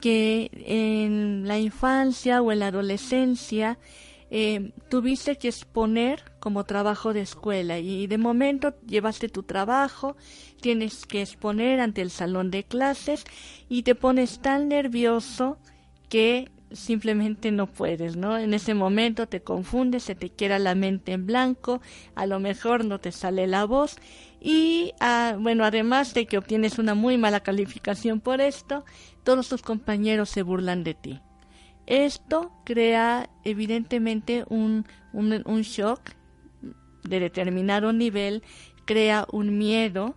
que 0.02 0.50
en 0.66 1.46
la 1.46 1.60
infancia 1.60 2.42
o 2.42 2.50
en 2.50 2.58
la 2.58 2.66
adolescencia 2.66 3.78
eh, 4.32 4.72
tuviste 4.88 5.38
que 5.38 5.46
exponer 5.46 6.24
como 6.40 6.64
trabajo 6.64 7.12
de 7.12 7.20
escuela 7.20 7.78
y 7.78 8.08
de 8.08 8.18
momento 8.18 8.74
llevaste 8.84 9.28
tu 9.28 9.44
trabajo, 9.44 10.16
tienes 10.60 11.06
que 11.06 11.22
exponer 11.22 11.78
ante 11.78 12.02
el 12.02 12.10
salón 12.10 12.50
de 12.50 12.64
clases 12.64 13.22
y 13.68 13.84
te 13.84 13.94
pones 13.94 14.40
tan 14.40 14.68
nervioso 14.68 15.56
que 16.08 16.50
simplemente 16.72 17.52
no 17.52 17.66
puedes, 17.66 18.16
¿no? 18.16 18.38
En 18.38 18.54
ese 18.54 18.74
momento 18.74 19.28
te 19.28 19.42
confundes, 19.42 20.02
se 20.02 20.14
te 20.14 20.30
queda 20.30 20.58
la 20.58 20.74
mente 20.74 21.12
en 21.12 21.26
blanco, 21.26 21.80
a 22.16 22.26
lo 22.26 22.40
mejor 22.40 22.84
no 22.84 22.98
te 22.98 23.12
sale 23.12 23.46
la 23.46 23.66
voz 23.66 23.98
y, 24.40 24.92
ah, 24.98 25.36
bueno, 25.38 25.64
además 25.64 26.14
de 26.14 26.26
que 26.26 26.38
obtienes 26.38 26.78
una 26.78 26.94
muy 26.94 27.16
mala 27.18 27.40
calificación 27.40 28.20
por 28.20 28.40
esto, 28.40 28.84
todos 29.24 29.48
tus 29.48 29.62
compañeros 29.62 30.30
se 30.30 30.42
burlan 30.42 30.84
de 30.84 30.94
ti. 30.94 31.20
Esto 31.86 32.52
crea 32.64 33.28
evidentemente 33.44 34.44
un, 34.48 34.86
un, 35.12 35.42
un 35.44 35.62
shock 35.62 36.00
de 37.02 37.20
determinado 37.20 37.92
nivel, 37.92 38.42
crea 38.84 39.26
un 39.32 39.58
miedo 39.58 40.14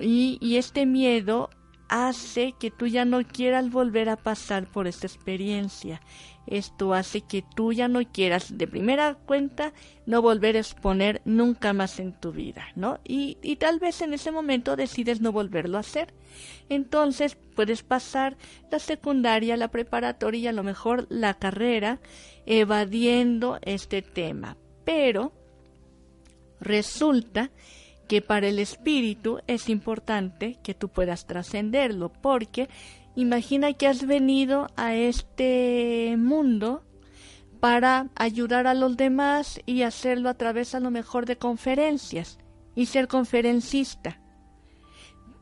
y, 0.00 0.38
y 0.40 0.56
este 0.56 0.86
miedo 0.86 1.50
hace 1.88 2.54
que 2.58 2.70
tú 2.70 2.86
ya 2.86 3.04
no 3.04 3.22
quieras 3.22 3.70
volver 3.70 4.08
a 4.08 4.16
pasar 4.16 4.66
por 4.66 4.86
esta 4.86 5.06
experiencia. 5.06 6.00
Esto 6.46 6.92
hace 6.92 7.20
que 7.22 7.42
tú 7.42 7.72
ya 7.72 7.88
no 7.88 8.00
quieras, 8.04 8.56
de 8.58 8.66
primera 8.66 9.14
cuenta, 9.14 9.72
no 10.06 10.20
volver 10.20 10.56
a 10.56 10.60
exponer 10.60 11.22
nunca 11.24 11.72
más 11.72 12.00
en 12.00 12.12
tu 12.12 12.32
vida, 12.32 12.66
¿no? 12.74 12.98
Y, 13.04 13.38
y 13.42 13.56
tal 13.56 13.78
vez 13.78 14.00
en 14.02 14.12
ese 14.12 14.32
momento 14.32 14.76
decides 14.76 15.20
no 15.20 15.32
volverlo 15.32 15.76
a 15.76 15.80
hacer. 15.80 16.12
Entonces 16.68 17.36
puedes 17.54 17.82
pasar 17.82 18.36
la 18.70 18.78
secundaria, 18.78 19.56
la 19.56 19.68
preparatoria 19.68 20.40
y 20.40 20.46
a 20.48 20.52
lo 20.52 20.62
mejor 20.62 21.06
la 21.10 21.34
carrera 21.34 22.00
evadiendo 22.46 23.58
este 23.62 24.02
tema. 24.02 24.56
Pero 24.84 25.32
resulta 26.60 27.50
que 28.08 28.20
para 28.20 28.48
el 28.48 28.58
espíritu 28.58 29.40
es 29.46 29.68
importante 29.68 30.58
que 30.62 30.74
tú 30.74 30.88
puedas 30.88 31.26
trascenderlo, 31.26 32.10
porque 32.12 32.68
imagina 33.14 33.72
que 33.72 33.86
has 33.86 34.06
venido 34.06 34.68
a 34.76 34.94
este 34.94 36.14
mundo 36.18 36.82
para 37.60 38.08
ayudar 38.16 38.66
a 38.66 38.74
los 38.74 38.96
demás 38.96 39.60
y 39.66 39.82
hacerlo 39.82 40.28
a 40.28 40.34
través 40.34 40.74
a 40.74 40.80
lo 40.80 40.90
mejor 40.90 41.26
de 41.26 41.38
conferencias 41.38 42.38
y 42.74 42.86
ser 42.86 43.06
conferencista, 43.06 44.20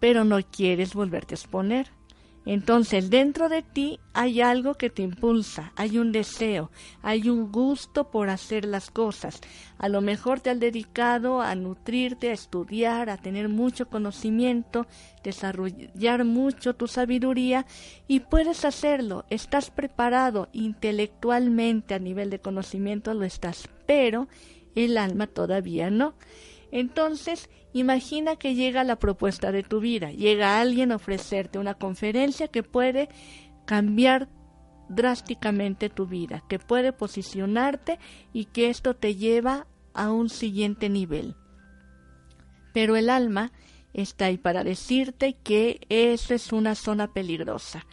pero 0.01 0.25
no 0.25 0.39
quieres 0.43 0.95
volverte 0.95 1.35
a 1.35 1.37
exponer. 1.37 2.00
Entonces 2.47 3.11
dentro 3.11 3.49
de 3.49 3.63
ti 3.63 4.01
hay 4.15 4.41
algo 4.41 4.75
que 4.75 4.89
te 4.89 5.03
impulsa, 5.03 5.73
hay 5.77 5.99
un 5.99 6.11
deseo, 6.11 6.71
hay 7.03 7.29
un 7.29 7.53
gusto 7.53 8.11
por 8.11 8.31
hacer 8.31 8.65
las 8.65 8.91
cosas. 8.91 9.41
A 9.79 9.89
lo 9.89 10.01
mejor 10.01 10.41
te 10.41 10.51
has 10.51 10.59
dedicado 10.59 11.43
a 11.43 11.55
nutrirte, 11.55 12.31
a 12.31 12.33
estudiar, 12.33 13.11
a 13.11 13.19
tener 13.19 13.49
mucho 13.49 13.89
conocimiento, 13.89 14.87
desarrollar 15.23 16.25
mucho 16.25 16.75
tu 16.75 16.87
sabiduría 16.87 17.67
y 18.09 18.21
puedes 18.21 18.65
hacerlo. 18.65 19.27
Estás 19.29 19.71
preparado 19.71 20.49
intelectualmente 20.53 21.95
a 21.95 21.99
nivel 21.99 22.31
de 22.31 22.41
conocimiento, 22.41 23.13
lo 23.13 23.25
estás, 23.25 23.69
pero 23.87 24.29
el 24.75 24.97
alma 24.97 25.27
todavía 25.27 25.91
no. 25.91 26.15
Entonces, 26.73 27.51
imagina 27.73 28.37
que 28.37 28.55
llega 28.55 28.85
la 28.85 28.99
propuesta 28.99 29.53
de 29.53 29.63
tu 29.63 29.81
vida, 29.81 30.11
llega 30.11 30.61
alguien 30.61 30.93
a 30.93 30.97
ofrecerte 30.97 31.59
una 31.59 31.75
conferencia 31.75 32.49
que 32.49 32.63
puede 32.63 33.09
cambiar 33.67 34.29
drásticamente 34.89 35.89
tu 35.89 36.07
vida, 36.07 36.43
que 36.49 36.59
puede 36.59 36.93
posicionarte 36.93 37.99
y 38.33 38.47
que 38.47 38.71
esto 38.71 38.95
te 38.95 39.15
lleva 39.15 39.67
a 39.95 40.11
un 40.11 40.29
siguiente 40.29 40.89
nivel. 40.89 41.37
Pero 42.73 42.97
el 42.97 43.11
alma 43.11 43.53
está 43.93 44.27
ahí 44.27 44.39
para 44.39 44.65
decirte 44.65 45.37
que 45.43 45.81
eso 45.89 46.35
es 46.35 46.53
una 46.53 46.75
zona 46.75 47.13
peligrosa, 47.13 47.87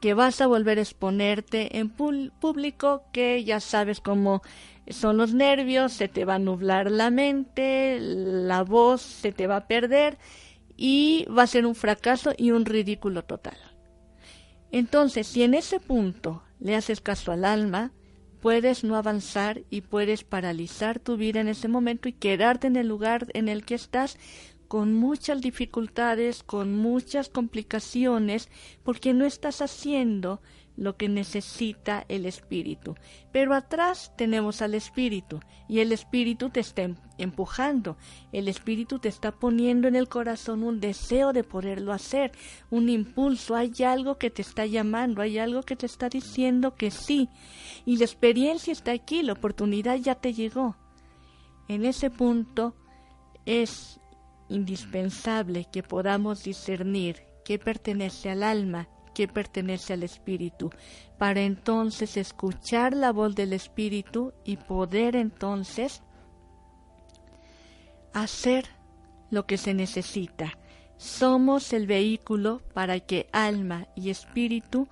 que 0.00 0.14
vas 0.14 0.40
a 0.40 0.46
volver 0.46 0.78
a 0.78 0.82
exponerte 0.82 1.78
en 1.78 1.90
público, 1.90 3.04
que 3.12 3.44
ya 3.44 3.60
sabes 3.60 4.00
cómo 4.00 4.42
son 4.88 5.16
los 5.16 5.34
nervios, 5.34 5.92
se 5.92 6.08
te 6.08 6.24
va 6.24 6.34
a 6.34 6.38
nublar 6.38 6.90
la 6.90 7.10
mente, 7.10 7.98
la 8.00 8.62
voz 8.62 9.02
se 9.02 9.32
te 9.32 9.46
va 9.46 9.56
a 9.56 9.66
perder 9.66 10.18
y 10.76 11.26
va 11.26 11.44
a 11.44 11.46
ser 11.46 11.66
un 11.66 11.74
fracaso 11.74 12.32
y 12.36 12.50
un 12.50 12.64
ridículo 12.64 13.22
total. 13.22 13.56
Entonces, 14.70 15.26
si 15.26 15.42
en 15.42 15.54
ese 15.54 15.80
punto 15.80 16.42
le 16.58 16.74
haces 16.74 17.00
caso 17.00 17.30
al 17.30 17.44
alma, 17.44 17.92
puedes 18.40 18.82
no 18.82 18.96
avanzar 18.96 19.62
y 19.70 19.82
puedes 19.82 20.24
paralizar 20.24 20.98
tu 20.98 21.16
vida 21.16 21.40
en 21.40 21.48
ese 21.48 21.68
momento 21.68 22.08
y 22.08 22.12
quedarte 22.12 22.66
en 22.66 22.76
el 22.76 22.88
lugar 22.88 23.28
en 23.34 23.48
el 23.48 23.64
que 23.64 23.74
estás 23.74 24.18
con 24.66 24.94
muchas 24.94 25.42
dificultades, 25.42 26.42
con 26.42 26.74
muchas 26.74 27.28
complicaciones, 27.28 28.48
porque 28.82 29.12
no 29.12 29.26
estás 29.26 29.60
haciendo 29.60 30.40
lo 30.76 30.96
que 30.96 31.08
necesita 31.08 32.04
el 32.08 32.26
espíritu. 32.26 32.94
Pero 33.30 33.54
atrás 33.54 34.12
tenemos 34.16 34.62
al 34.62 34.74
espíritu 34.74 35.40
y 35.68 35.80
el 35.80 35.92
espíritu 35.92 36.50
te 36.50 36.60
está 36.60 36.82
em-, 36.82 36.96
empujando, 37.18 37.96
el 38.32 38.48
espíritu 38.48 38.98
te 38.98 39.08
está 39.08 39.32
poniendo 39.32 39.88
en 39.88 39.96
el 39.96 40.08
corazón 40.08 40.62
un 40.62 40.80
deseo 40.80 41.32
de 41.32 41.44
poderlo 41.44 41.92
hacer, 41.92 42.32
un 42.70 42.88
impulso, 42.88 43.54
hay 43.54 43.72
algo 43.84 44.18
que 44.18 44.30
te 44.30 44.42
está 44.42 44.66
llamando, 44.66 45.22
hay 45.22 45.38
algo 45.38 45.62
que 45.62 45.76
te 45.76 45.86
está 45.86 46.08
diciendo 46.08 46.74
que 46.74 46.90
sí. 46.90 47.28
Y 47.84 47.98
la 47.98 48.04
experiencia 48.04 48.72
está 48.72 48.92
aquí, 48.92 49.22
la 49.22 49.34
oportunidad 49.34 49.96
ya 49.96 50.14
te 50.14 50.32
llegó. 50.32 50.76
En 51.68 51.84
ese 51.84 52.10
punto 52.10 52.74
es 53.46 54.00
indispensable 54.48 55.66
que 55.72 55.82
podamos 55.82 56.44
discernir 56.44 57.22
qué 57.44 57.58
pertenece 57.58 58.30
al 58.30 58.42
alma 58.42 58.88
que 59.14 59.28
pertenece 59.28 59.92
al 59.92 60.02
Espíritu, 60.02 60.70
para 61.18 61.42
entonces 61.42 62.16
escuchar 62.16 62.94
la 62.94 63.12
voz 63.12 63.34
del 63.34 63.52
Espíritu 63.52 64.32
y 64.44 64.56
poder 64.56 65.16
entonces 65.16 66.02
hacer 68.12 68.66
lo 69.30 69.46
que 69.46 69.56
se 69.56 69.74
necesita. 69.74 70.58
Somos 70.96 71.72
el 71.72 71.86
vehículo 71.86 72.60
para 72.74 73.00
que 73.00 73.28
alma 73.32 73.88
y 73.96 74.10
espíritu 74.10 74.88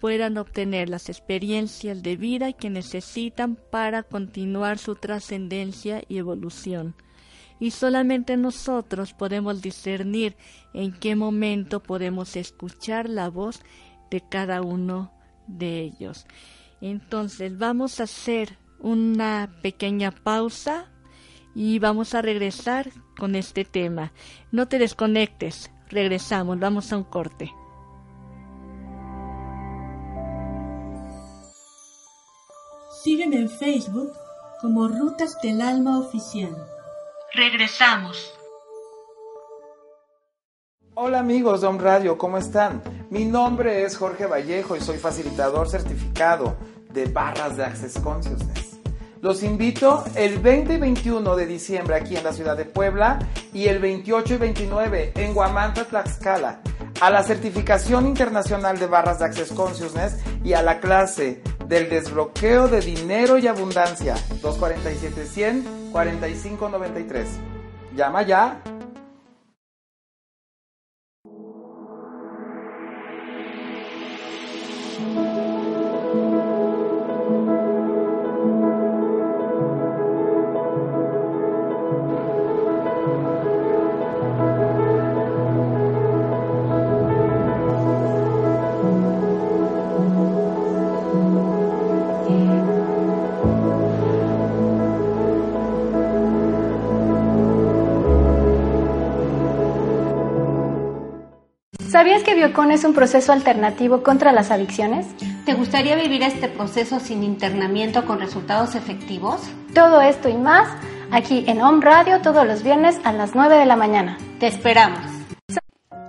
puedan 0.00 0.36
obtener 0.36 0.90
las 0.90 1.08
experiencias 1.08 2.02
de 2.02 2.16
vida 2.16 2.52
que 2.52 2.68
necesitan 2.68 3.56
para 3.56 4.02
continuar 4.02 4.78
su 4.78 4.96
trascendencia 4.96 6.02
y 6.08 6.18
evolución 6.18 6.94
y 7.64 7.70
solamente 7.70 8.36
nosotros 8.36 9.14
podemos 9.14 9.62
discernir 9.62 10.36
en 10.74 10.92
qué 10.92 11.16
momento 11.16 11.82
podemos 11.82 12.36
escuchar 12.36 13.08
la 13.08 13.30
voz 13.30 13.62
de 14.10 14.20
cada 14.20 14.60
uno 14.60 15.14
de 15.46 15.80
ellos. 15.80 16.26
Entonces 16.82 17.56
vamos 17.56 18.00
a 18.00 18.02
hacer 18.02 18.58
una 18.80 19.50
pequeña 19.62 20.10
pausa 20.10 20.92
y 21.54 21.78
vamos 21.78 22.14
a 22.14 22.20
regresar 22.20 22.90
con 23.16 23.34
este 23.34 23.64
tema. 23.64 24.12
No 24.52 24.68
te 24.68 24.78
desconectes, 24.78 25.70
regresamos, 25.88 26.60
vamos 26.60 26.92
a 26.92 26.98
un 26.98 27.04
corte. 27.04 27.50
Sígueme 33.02 33.36
en 33.36 33.48
Facebook 33.48 34.12
como 34.60 34.86
Rutas 34.86 35.40
del 35.40 35.62
Alma 35.62 35.98
Oficial. 35.98 36.73
Regresamos. 37.34 38.32
Hola 40.94 41.18
amigos 41.18 41.62
de 41.62 41.66
Home 41.66 41.82
Radio, 41.82 42.16
¿cómo 42.16 42.38
están? 42.38 42.80
Mi 43.10 43.24
nombre 43.24 43.82
es 43.82 43.96
Jorge 43.96 44.26
Vallejo 44.26 44.76
y 44.76 44.80
soy 44.80 44.98
facilitador 44.98 45.68
certificado 45.68 46.56
de 46.92 47.06
barras 47.06 47.56
de 47.56 47.64
Access 47.64 47.98
Consciousness. 47.98 48.78
Los 49.20 49.42
invito 49.42 50.04
el 50.14 50.38
20 50.38 50.74
y 50.74 50.78
21 50.78 51.34
de 51.34 51.46
diciembre 51.46 51.96
aquí 51.96 52.16
en 52.16 52.22
la 52.22 52.32
ciudad 52.32 52.56
de 52.56 52.66
Puebla 52.66 53.18
y 53.52 53.66
el 53.66 53.80
28 53.80 54.34
y 54.34 54.36
29 54.36 55.12
en 55.16 55.34
Guamanta, 55.34 55.86
Tlaxcala 55.86 56.60
a 57.00 57.10
la 57.10 57.22
certificación 57.22 58.06
internacional 58.06 58.78
de 58.78 58.86
barras 58.86 59.18
de 59.18 59.24
Access 59.26 59.52
Consciousness 59.52 60.16
y 60.44 60.52
a 60.52 60.62
la 60.62 60.80
clase 60.80 61.42
del 61.68 61.88
desbloqueo 61.88 62.68
de 62.68 62.80
dinero 62.80 63.38
y 63.38 63.46
abundancia 63.46 64.14
247 64.42 65.26
100 65.26 65.90
4593. 65.92 67.28
Llama 67.94 68.22
ya 68.22 68.60
Biocon 102.44 102.72
es 102.72 102.84
un 102.84 102.92
proceso 102.92 103.32
alternativo 103.32 104.02
contra 104.02 104.30
las 104.30 104.50
adicciones? 104.50 105.06
¿Te 105.46 105.54
gustaría 105.54 105.96
vivir 105.96 106.22
este 106.22 106.46
proceso 106.46 107.00
sin 107.00 107.22
internamiento 107.22 108.04
con 108.04 108.20
resultados 108.20 108.74
efectivos? 108.74 109.40
Todo 109.72 110.02
esto 110.02 110.28
y 110.28 110.36
más 110.36 110.68
aquí 111.10 111.44
en 111.46 111.62
Home 111.62 111.82
Radio 111.82 112.20
todos 112.20 112.46
los 112.46 112.62
viernes 112.62 113.00
a 113.04 113.14
las 113.14 113.34
9 113.34 113.56
de 113.56 113.64
la 113.64 113.76
mañana. 113.76 114.18
Te 114.40 114.46
esperamos. 114.46 114.98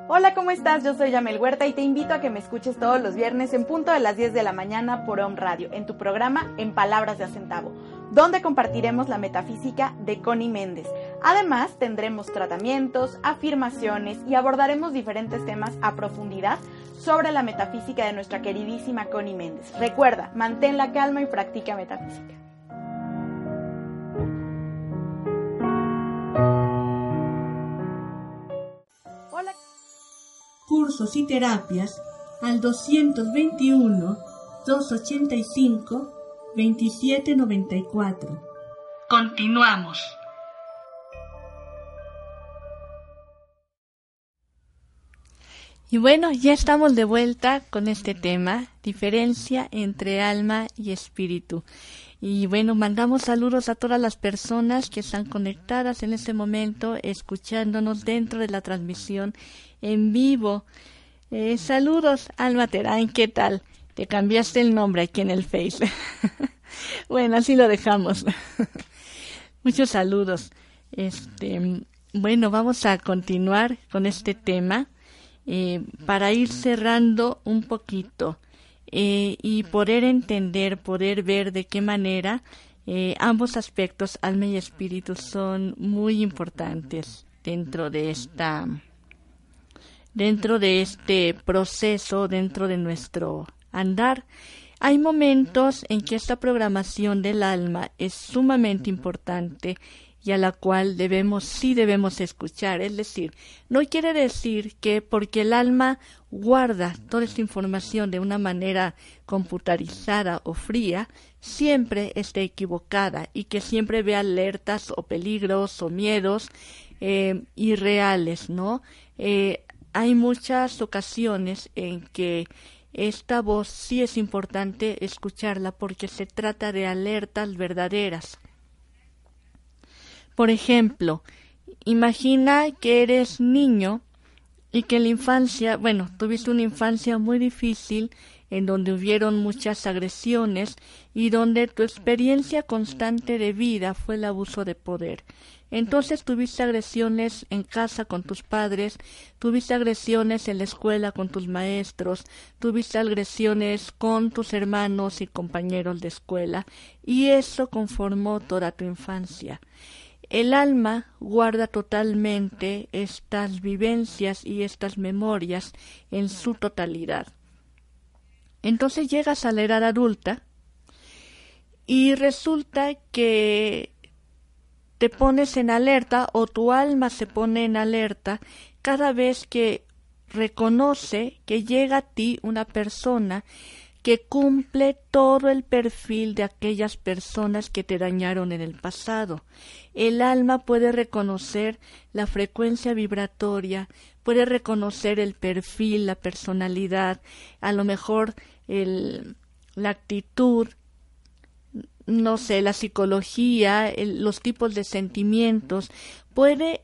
Hola, 0.09 0.33
¿cómo 0.33 0.51
estás? 0.51 0.83
Yo 0.83 0.93
soy 0.95 1.11
Yamel 1.11 1.39
Huerta 1.39 1.67
y 1.67 1.73
te 1.73 1.81
invito 1.81 2.13
a 2.13 2.19
que 2.19 2.29
me 2.29 2.39
escuches 2.39 2.77
todos 2.77 3.01
los 3.01 3.15
viernes 3.15 3.53
en 3.53 3.63
punto 3.63 3.93
de 3.93 4.01
las 4.01 4.17
10 4.17 4.33
de 4.33 4.43
la 4.43 4.51
mañana 4.51 5.05
por 5.05 5.21
Home 5.21 5.37
Radio, 5.37 5.69
en 5.71 5.85
tu 5.85 5.97
programa 5.97 6.53
En 6.57 6.73
Palabras 6.73 7.17
de 7.17 7.23
Acentavo 7.23 7.71
donde 8.11 8.41
compartiremos 8.41 9.09
la 9.09 9.17
metafísica 9.17 9.93
de 10.05 10.21
Connie 10.21 10.49
Méndez. 10.49 10.87
Además, 11.27 11.79
tendremos 11.79 12.27
tratamientos, 12.27 13.17
afirmaciones 13.23 14.19
y 14.27 14.35
abordaremos 14.35 14.93
diferentes 14.93 15.43
temas 15.43 15.73
a 15.81 15.95
profundidad 15.95 16.59
sobre 16.99 17.31
la 17.31 17.41
metafísica 17.41 18.05
de 18.05 18.13
nuestra 18.13 18.43
queridísima 18.43 19.05
Connie 19.05 19.33
Méndez. 19.33 19.73
Recuerda, 19.79 20.31
mantén 20.35 20.77
la 20.77 20.91
calma 20.91 21.23
y 21.23 21.25
practica 21.25 21.75
metafísica. 21.75 22.35
Hola. 29.31 29.51
Cursos 30.67 31.15
y 31.15 31.25
terapias 31.25 31.99
al 32.43 32.61
221 32.61 34.17
285 34.67 36.13
2794. 36.55 38.41
Continuamos. 39.09 39.99
Y 45.95 45.97
bueno, 45.97 46.33
ya 46.33 46.51
estamos 46.51 46.93
de 46.93 47.05
vuelta 47.05 47.61
con 47.69 47.87
este 47.87 48.13
tema, 48.13 48.67
diferencia 48.83 49.69
entre 49.71 50.21
alma 50.21 50.67
y 50.75 50.91
espíritu. 50.91 51.63
Y 52.19 52.47
bueno, 52.47 52.75
mandamos 52.75 53.21
saludos 53.21 53.69
a 53.69 53.75
todas 53.75 54.01
las 54.01 54.17
personas 54.17 54.89
que 54.89 54.99
están 54.99 55.23
conectadas 55.23 56.03
en 56.03 56.11
este 56.11 56.33
momento, 56.33 56.97
escuchándonos 57.01 58.03
dentro 58.03 58.39
de 58.39 58.49
la 58.49 58.59
transmisión 58.59 59.33
en 59.81 60.11
vivo. 60.11 60.65
Eh, 61.31 61.57
saludos, 61.57 62.27
Alma 62.35 62.67
Terán, 62.67 63.07
¿qué 63.07 63.29
tal? 63.29 63.61
Te 63.93 64.05
cambiaste 64.05 64.59
el 64.59 64.75
nombre 64.75 65.03
aquí 65.03 65.21
en 65.21 65.29
el 65.29 65.45
Face. 65.45 65.89
bueno, 67.07 67.37
así 67.37 67.55
lo 67.55 67.69
dejamos. 67.69 68.25
Muchos 69.63 69.91
saludos. 69.91 70.51
Este, 70.91 71.85
bueno, 72.11 72.51
vamos 72.51 72.85
a 72.85 72.97
continuar 72.97 73.77
con 73.89 74.05
este 74.05 74.33
tema 74.33 74.89
eh, 75.47 75.83
para 76.05 76.31
ir 76.31 76.49
cerrando 76.49 77.39
un 77.43 77.63
poquito 77.63 78.37
eh, 78.91 79.37
y 79.41 79.63
poder 79.63 80.03
entender, 80.03 80.77
poder 80.77 81.23
ver 81.23 81.51
de 81.51 81.65
qué 81.65 81.81
manera 81.81 82.43
eh, 82.87 83.15
ambos 83.19 83.57
aspectos, 83.57 84.19
alma 84.21 84.45
y 84.45 84.57
espíritu, 84.57 85.15
son 85.15 85.73
muy 85.77 86.21
importantes 86.21 87.25
dentro 87.43 87.89
de 87.89 88.11
esta, 88.11 88.67
dentro 90.13 90.59
de 90.59 90.81
este 90.81 91.33
proceso, 91.33 92.27
dentro 92.27 92.67
de 92.67 92.77
nuestro 92.77 93.47
andar. 93.71 94.25
Hay 94.79 94.99
momentos 94.99 95.85
en 95.89 96.01
que 96.01 96.15
esta 96.15 96.35
programación 96.35 97.21
del 97.21 97.41
alma 97.41 97.91
es 97.97 98.13
sumamente 98.13 98.89
importante 98.89 99.77
y 100.25 100.31
a 100.31 100.37
la 100.39 100.51
cual 100.51 100.97
debemos, 100.97 101.43
sí 101.43 101.75
debemos 101.75 102.19
escuchar. 102.19 102.81
Es 102.81 102.97
decir, 102.97 103.31
no 103.69 103.81
quiere 103.85 104.11
decir 104.11 104.75
que 104.77 105.03
porque 105.03 105.41
el 105.41 105.53
alma 105.53 105.99
guarda 106.31 106.95
toda 107.09 107.23
esta 107.23 107.41
información 107.41 108.09
de 108.09 108.19
una 108.19 108.39
manera 108.39 108.95
computarizada 109.27 110.41
o 110.43 110.55
fría, 110.55 111.09
siempre 111.39 112.11
esté 112.15 112.41
equivocada 112.41 113.29
y 113.33 113.43
que 113.43 113.61
siempre 113.61 114.01
vea 114.01 114.21
alertas 114.21 114.91
o 114.97 115.03
peligros 115.03 115.83
o 115.83 115.89
miedos 115.91 116.49
eh, 117.01 117.43
irreales, 117.55 118.49
¿no? 118.49 118.81
Eh, 119.19 119.63
hay 119.93 120.15
muchas 120.15 120.81
ocasiones 120.81 121.69
en 121.75 122.01
que 122.01 122.47
esta 122.93 123.43
voz 123.43 123.67
sí 123.67 124.01
es 124.01 124.17
importante 124.17 125.05
escucharla 125.05 125.71
porque 125.71 126.07
se 126.07 126.25
trata 126.25 126.71
de 126.71 126.87
alertas 126.87 127.55
verdaderas. 127.57 128.39
Por 130.35 130.49
ejemplo, 130.49 131.23
imagina 131.85 132.65
que 132.71 133.03
eres 133.03 133.39
niño 133.39 134.01
y 134.71 134.83
que 134.83 134.99
la 134.99 135.07
infancia, 135.07 135.77
bueno, 135.77 136.09
tuviste 136.17 136.51
una 136.51 136.61
infancia 136.61 137.17
muy 137.17 137.39
difícil 137.39 138.11
en 138.49 138.65
donde 138.65 138.93
hubieron 138.93 139.37
muchas 139.37 139.87
agresiones 139.87 140.75
y 141.13 141.29
donde 141.29 141.67
tu 141.67 141.83
experiencia 141.83 142.63
constante 142.63 143.37
de 143.37 143.53
vida 143.53 143.93
fue 143.93 144.15
el 144.15 144.25
abuso 144.25 144.65
de 144.65 144.75
poder. 144.75 145.23
Entonces 145.71 146.23
tuviste 146.23 146.63
agresiones 146.63 147.45
en 147.49 147.63
casa 147.63 148.05
con 148.05 148.23
tus 148.23 148.43
padres, 148.43 148.97
tuviste 149.39 149.73
agresiones 149.73 150.47
en 150.47 150.59
la 150.59 150.63
escuela 150.65 151.11
con 151.11 151.29
tus 151.29 151.47
maestros, 151.47 152.23
tuviste 152.59 152.97
agresiones 152.97 153.91
con 153.91 154.31
tus 154.31 154.53
hermanos 154.53 155.21
y 155.21 155.27
compañeros 155.27 156.01
de 156.01 156.09
escuela, 156.09 156.65
y 157.03 157.27
eso 157.27 157.67
conformó 157.69 158.41
toda 158.41 158.71
tu 158.71 158.85
infancia. 158.85 159.59
El 160.35 160.53
alma 160.53 161.13
guarda 161.21 161.65
totalmente 161.67 162.89
estas 162.91 163.61
vivencias 163.61 164.43
y 164.45 164.63
estas 164.63 164.97
memorias 164.97 165.71
en 166.11 166.27
su 166.27 166.55
totalidad. 166.55 167.27
Entonces 168.61 169.07
llegas 169.07 169.45
a 169.45 169.53
la 169.53 169.63
edad 169.63 169.81
adulta 169.85 170.43
y 171.87 172.15
resulta 172.15 172.95
que 173.13 173.93
te 174.97 175.09
pones 175.09 175.55
en 175.55 175.69
alerta 175.69 176.27
o 176.33 176.47
tu 176.47 176.73
alma 176.73 177.09
se 177.09 177.27
pone 177.27 177.63
en 177.63 177.77
alerta 177.77 178.41
cada 178.81 179.13
vez 179.13 179.47
que 179.47 179.85
reconoce 180.27 181.39
que 181.45 181.63
llega 181.63 181.95
a 181.95 182.01
ti 182.01 182.39
una 182.41 182.65
persona 182.65 183.45
que 184.05 184.21
cumple 184.21 184.99
todo 185.09 185.49
el 185.49 185.63
perfil 185.63 186.35
de 186.35 186.43
aquellas 186.43 186.95
personas 186.95 187.71
que 187.71 187.83
te 187.83 187.97
dañaron 187.97 188.51
en 188.51 188.61
el 188.61 188.79
pasado. 188.79 189.43
El 189.95 190.21
alma 190.21 190.59
puede 190.59 190.91
reconocer 190.91 191.79
la 192.13 192.27
frecuencia 192.27 192.93
vibratoria, 192.93 193.89
puede 194.21 194.45
reconocer 194.45 195.19
el 195.19 195.33
perfil, 195.33 196.05
la 196.05 196.13
personalidad, 196.13 197.19
a 197.61 197.71
lo 197.71 197.83
mejor 197.83 198.35
la 198.67 199.89
actitud, 199.89 200.67
no 202.05 202.37
sé, 202.37 202.61
la 202.61 202.73
psicología, 202.73 203.91
los 203.97 204.39
tipos 204.39 204.75
de 204.75 204.83
sentimientos, 204.83 205.89
puede 206.35 206.81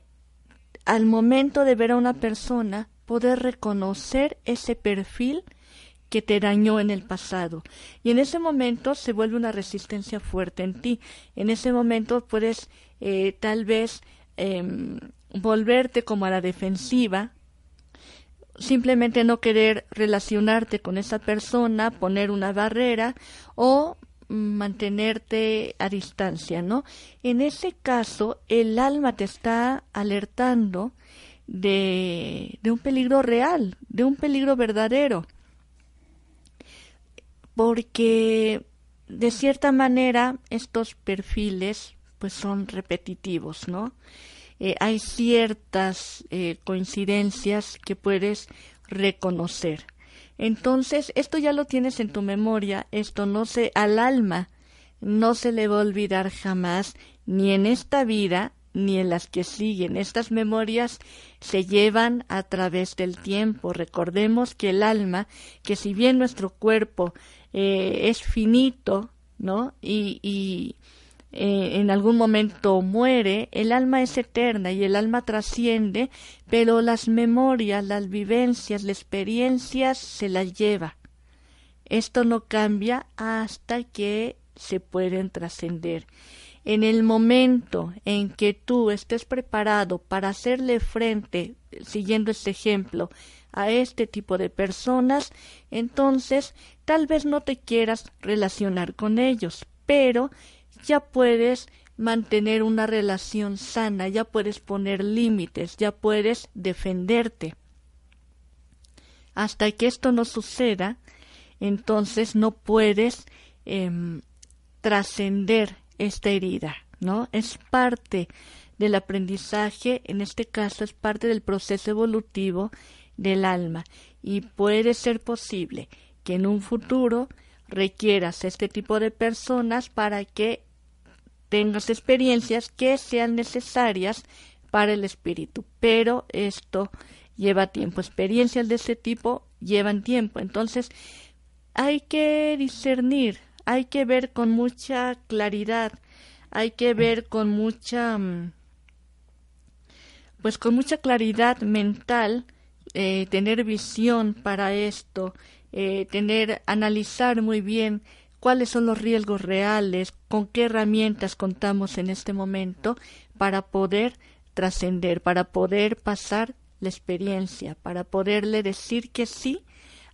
al 0.86 1.06
momento 1.06 1.66
de 1.66 1.76
ver 1.76 1.92
a 1.92 1.98
una 1.98 2.16
persona 2.16 2.90
poder 3.06 3.38
reconocer 3.44 4.40
ese 4.44 4.76
perfil 4.76 5.44
que 6.12 6.22
te 6.22 6.42
dañó 6.42 6.82
en 6.82 6.92
el 6.92 7.04
pasado. 7.04 7.64
Y 8.04 8.12
en 8.12 8.20
ese 8.20 8.38
momento 8.38 8.96
se 8.96 9.14
vuelve 9.14 9.38
una 9.38 9.54
resistencia 9.54 10.20
fuerte 10.20 10.62
en 10.62 10.82
ti. 10.82 11.00
En 11.38 11.50
ese 11.50 11.72
momento 11.72 12.26
puedes 12.26 12.70
eh, 13.00 13.32
tal 13.40 13.64
vez 13.64 14.02
em, 14.36 15.00
volverte 15.34 16.04
como 16.04 16.26
a 16.26 16.30
la 16.30 16.42
defensiva 16.42 17.32
simplemente 18.60 19.24
no 19.24 19.40
querer 19.40 19.86
relacionarte 19.90 20.82
con 20.82 20.98
esa 20.98 21.18
persona, 21.18 21.90
poner 21.90 22.30
una 22.30 22.52
barrera 22.52 23.16
o 23.56 23.98
mantenerte 24.28 25.76
a 25.80 25.90
distancia, 25.90 26.62
¿no? 26.62 26.84
En 27.24 27.42
ese 27.42 27.74
caso, 27.82 28.42
el 28.50 28.78
alma 28.78 29.16
te 29.16 29.24
está 29.24 29.86
alertando 29.94 30.92
de, 31.48 32.60
de 32.62 32.72
un 32.72 32.78
peligro 32.78 33.22
real, 33.22 33.78
de 33.90 34.04
un 34.04 34.16
peligro 34.16 34.56
verdadero, 34.58 35.26
porque 37.56 38.66
de 39.08 39.32
cierta 39.32 39.72
manera 39.72 40.38
estos 40.50 40.96
perfiles 40.96 41.96
pues 42.20 42.34
son 42.34 42.68
repetitivos, 42.68 43.68
¿no? 43.68 43.94
Eh, 44.60 44.76
hay 44.80 45.00
ciertas 45.00 46.24
eh, 46.30 46.58
coincidencias 46.64 47.80
que 47.84 47.96
puedes 47.96 48.48
reconocer. 48.88 49.86
Entonces, 50.38 51.12
esto 51.16 51.40
ya 51.40 51.52
lo 51.52 51.66
tienes 51.66 52.00
en 52.00 52.12
tu 52.12 52.22
memoria, 52.22 52.86
esto 52.92 53.26
no 53.26 53.46
se 53.46 53.72
al 53.74 53.98
alma 53.98 54.50
no 55.02 55.34
se 55.34 55.52
le 55.52 55.68
va 55.68 55.78
a 55.78 55.82
olvidar 55.82 56.30
jamás, 56.30 56.96
ni 57.26 57.52
en 57.52 57.66
esta 57.66 58.06
vida, 58.06 58.54
ni 58.74 59.00
en 59.00 59.10
las 59.10 59.28
que 59.28 59.44
siguen. 59.44 59.98
Estas 59.98 60.32
memorias 60.32 61.00
se 61.42 61.66
llevan 61.66 62.24
a 62.30 62.44
través 62.44 62.96
del 62.96 63.18
tiempo. 63.18 63.74
Recordemos 63.74 64.56
que 64.56 64.70
el 64.70 64.84
alma, 64.84 65.28
que 65.64 65.76
si 65.76 65.94
bien 65.94 66.20
nuestro 66.20 66.52
cuerpo 66.52 67.14
eh, 67.54 68.10
es 68.10 68.22
finito, 68.22 69.10
¿no? 69.38 69.74
Y, 69.82 70.76
eh, 71.34 71.80
en 71.80 71.92
algún 71.92 72.18
momento 72.18 72.82
muere, 72.82 73.48
el 73.52 73.72
alma 73.72 74.02
es 74.02 74.18
eterna 74.18 74.72
y 74.72 74.84
el 74.84 74.96
alma 74.96 75.22
trasciende, 75.22 76.10
pero 76.50 76.82
las 76.82 77.08
memorias, 77.08 77.84
las 77.86 78.10
vivencias, 78.10 78.84
las 78.84 78.98
experiencias 78.98 79.98
se 79.98 80.28
las 80.28 80.54
lleva. 80.54 80.98
Esto 81.86 82.24
no 82.24 82.46
cambia 82.46 83.08
hasta 83.16 83.84
que 83.84 84.38
se 84.56 84.80
pueden 84.80 85.30
trascender. 85.30 86.08
En 86.64 86.84
el 86.84 87.02
momento 87.02 87.94
en 88.06 88.30
que 88.30 88.54
tú 88.54 88.92
estés 88.92 89.26
preparado 89.26 89.98
para 89.98 90.30
hacerle 90.30 90.80
frente, 90.80 91.56
siguiendo 91.84 92.32
este 92.32 92.52
ejemplo, 92.52 93.10
a 93.52 93.70
este 93.70 94.08
tipo 94.08 94.38
de 94.38 94.50
personas, 94.50 95.32
entonces 95.70 96.54
tal 96.86 97.08
vez 97.08 97.26
no 97.26 97.42
te 97.42 97.58
quieras 97.58 98.12
relacionar 98.20 98.96
con 98.96 99.20
ellos, 99.20 99.66
pero 99.86 100.32
ya 100.86 101.00
puedes 101.00 101.68
mantener 101.98 102.64
una 102.64 102.88
relación 102.88 103.58
sana, 103.58 104.08
ya 104.08 104.24
puedes 104.24 104.60
poner 104.60 105.04
límites, 105.04 105.78
ya 105.78 105.92
puedes 105.92 106.50
defenderte. 106.54 107.56
Hasta 109.36 109.72
que 109.72 109.88
esto 109.88 110.12
no 110.12 110.26
suceda, 110.26 110.98
entonces 111.60 112.36
no 112.36 112.52
puedes 112.52 113.26
em, 113.66 114.22
trascender 114.82 115.78
esta 116.00 116.32
herida, 116.32 116.76
¿no? 117.00 117.30
Es 117.32 117.60
parte 117.70 118.28
del 118.80 118.96
aprendizaje, 118.96 120.02
en 120.06 120.22
este 120.22 120.46
caso 120.46 120.84
es 120.84 120.94
parte 120.94 121.28
del 121.28 121.42
proceso 121.42 121.92
evolutivo 121.92 122.72
del 123.18 123.46
alma 123.46 123.84
y 124.22 124.42
puede 124.42 124.94
ser 124.94 125.20
posible 125.20 125.90
que 126.24 126.36
en 126.36 126.46
un 126.46 126.62
futuro 126.62 127.30
requieras 127.68 128.44
este 128.44 128.68
tipo 128.68 129.00
de 129.00 129.12
personas 129.12 129.90
para 129.90 130.26
que 130.26 130.64
tengas 131.50 131.90
experiencias 131.90 132.70
que 132.70 132.98
sean 132.98 133.36
necesarias 133.36 134.24
para 134.70 134.94
el 134.94 135.04
espíritu. 135.04 135.66
Pero 135.80 136.26
esto 136.30 136.92
lleva 137.36 137.68
tiempo. 137.68 138.02
Experiencias 138.02 138.68
de 138.68 138.76
ese 138.76 138.96
tipo 138.96 139.46
llevan 139.60 140.04
tiempo. 140.04 140.40
Entonces 140.40 140.90
hay 141.74 142.02
que 142.02 142.56
discernir, 142.58 143.40
hay 143.66 143.86
que 143.86 144.06
ver 144.06 144.32
con 144.32 144.52
mucha 144.52 145.16
claridad, 145.28 145.94
hay 146.52 146.72
que 146.72 146.94
ver 146.94 147.28
con 147.28 147.50
mucha 147.50 148.18
mm, 148.18 148.52
pues 150.42 150.58
con 150.58 150.74
mucha 150.74 150.98
claridad 150.98 151.62
mental, 151.62 152.46
eh, 152.94 153.28
tener 153.30 153.64
visión 153.64 154.34
para 154.34 154.74
esto, 154.74 155.34
eh, 155.72 156.08
tener, 156.12 156.62
analizar 156.66 157.42
muy 157.42 157.62
bien 157.62 158.02
cuáles 158.40 158.70
son 158.70 158.86
los 158.86 159.00
riesgos 159.00 159.42
reales, 159.42 160.14
con 160.28 160.48
qué 160.48 160.64
herramientas 160.64 161.36
contamos 161.36 161.98
en 161.98 162.10
este 162.10 162.34
momento 162.34 162.98
para 163.38 163.62
poder 163.62 164.14
trascender, 164.54 165.22
para 165.22 165.46
poder 165.46 165.98
pasar 165.98 166.56
la 166.80 166.90
experiencia, 166.90 167.76
para 167.82 168.04
poderle 168.04 168.64
decir 168.64 169.12
que 169.12 169.26
sí 169.26 169.64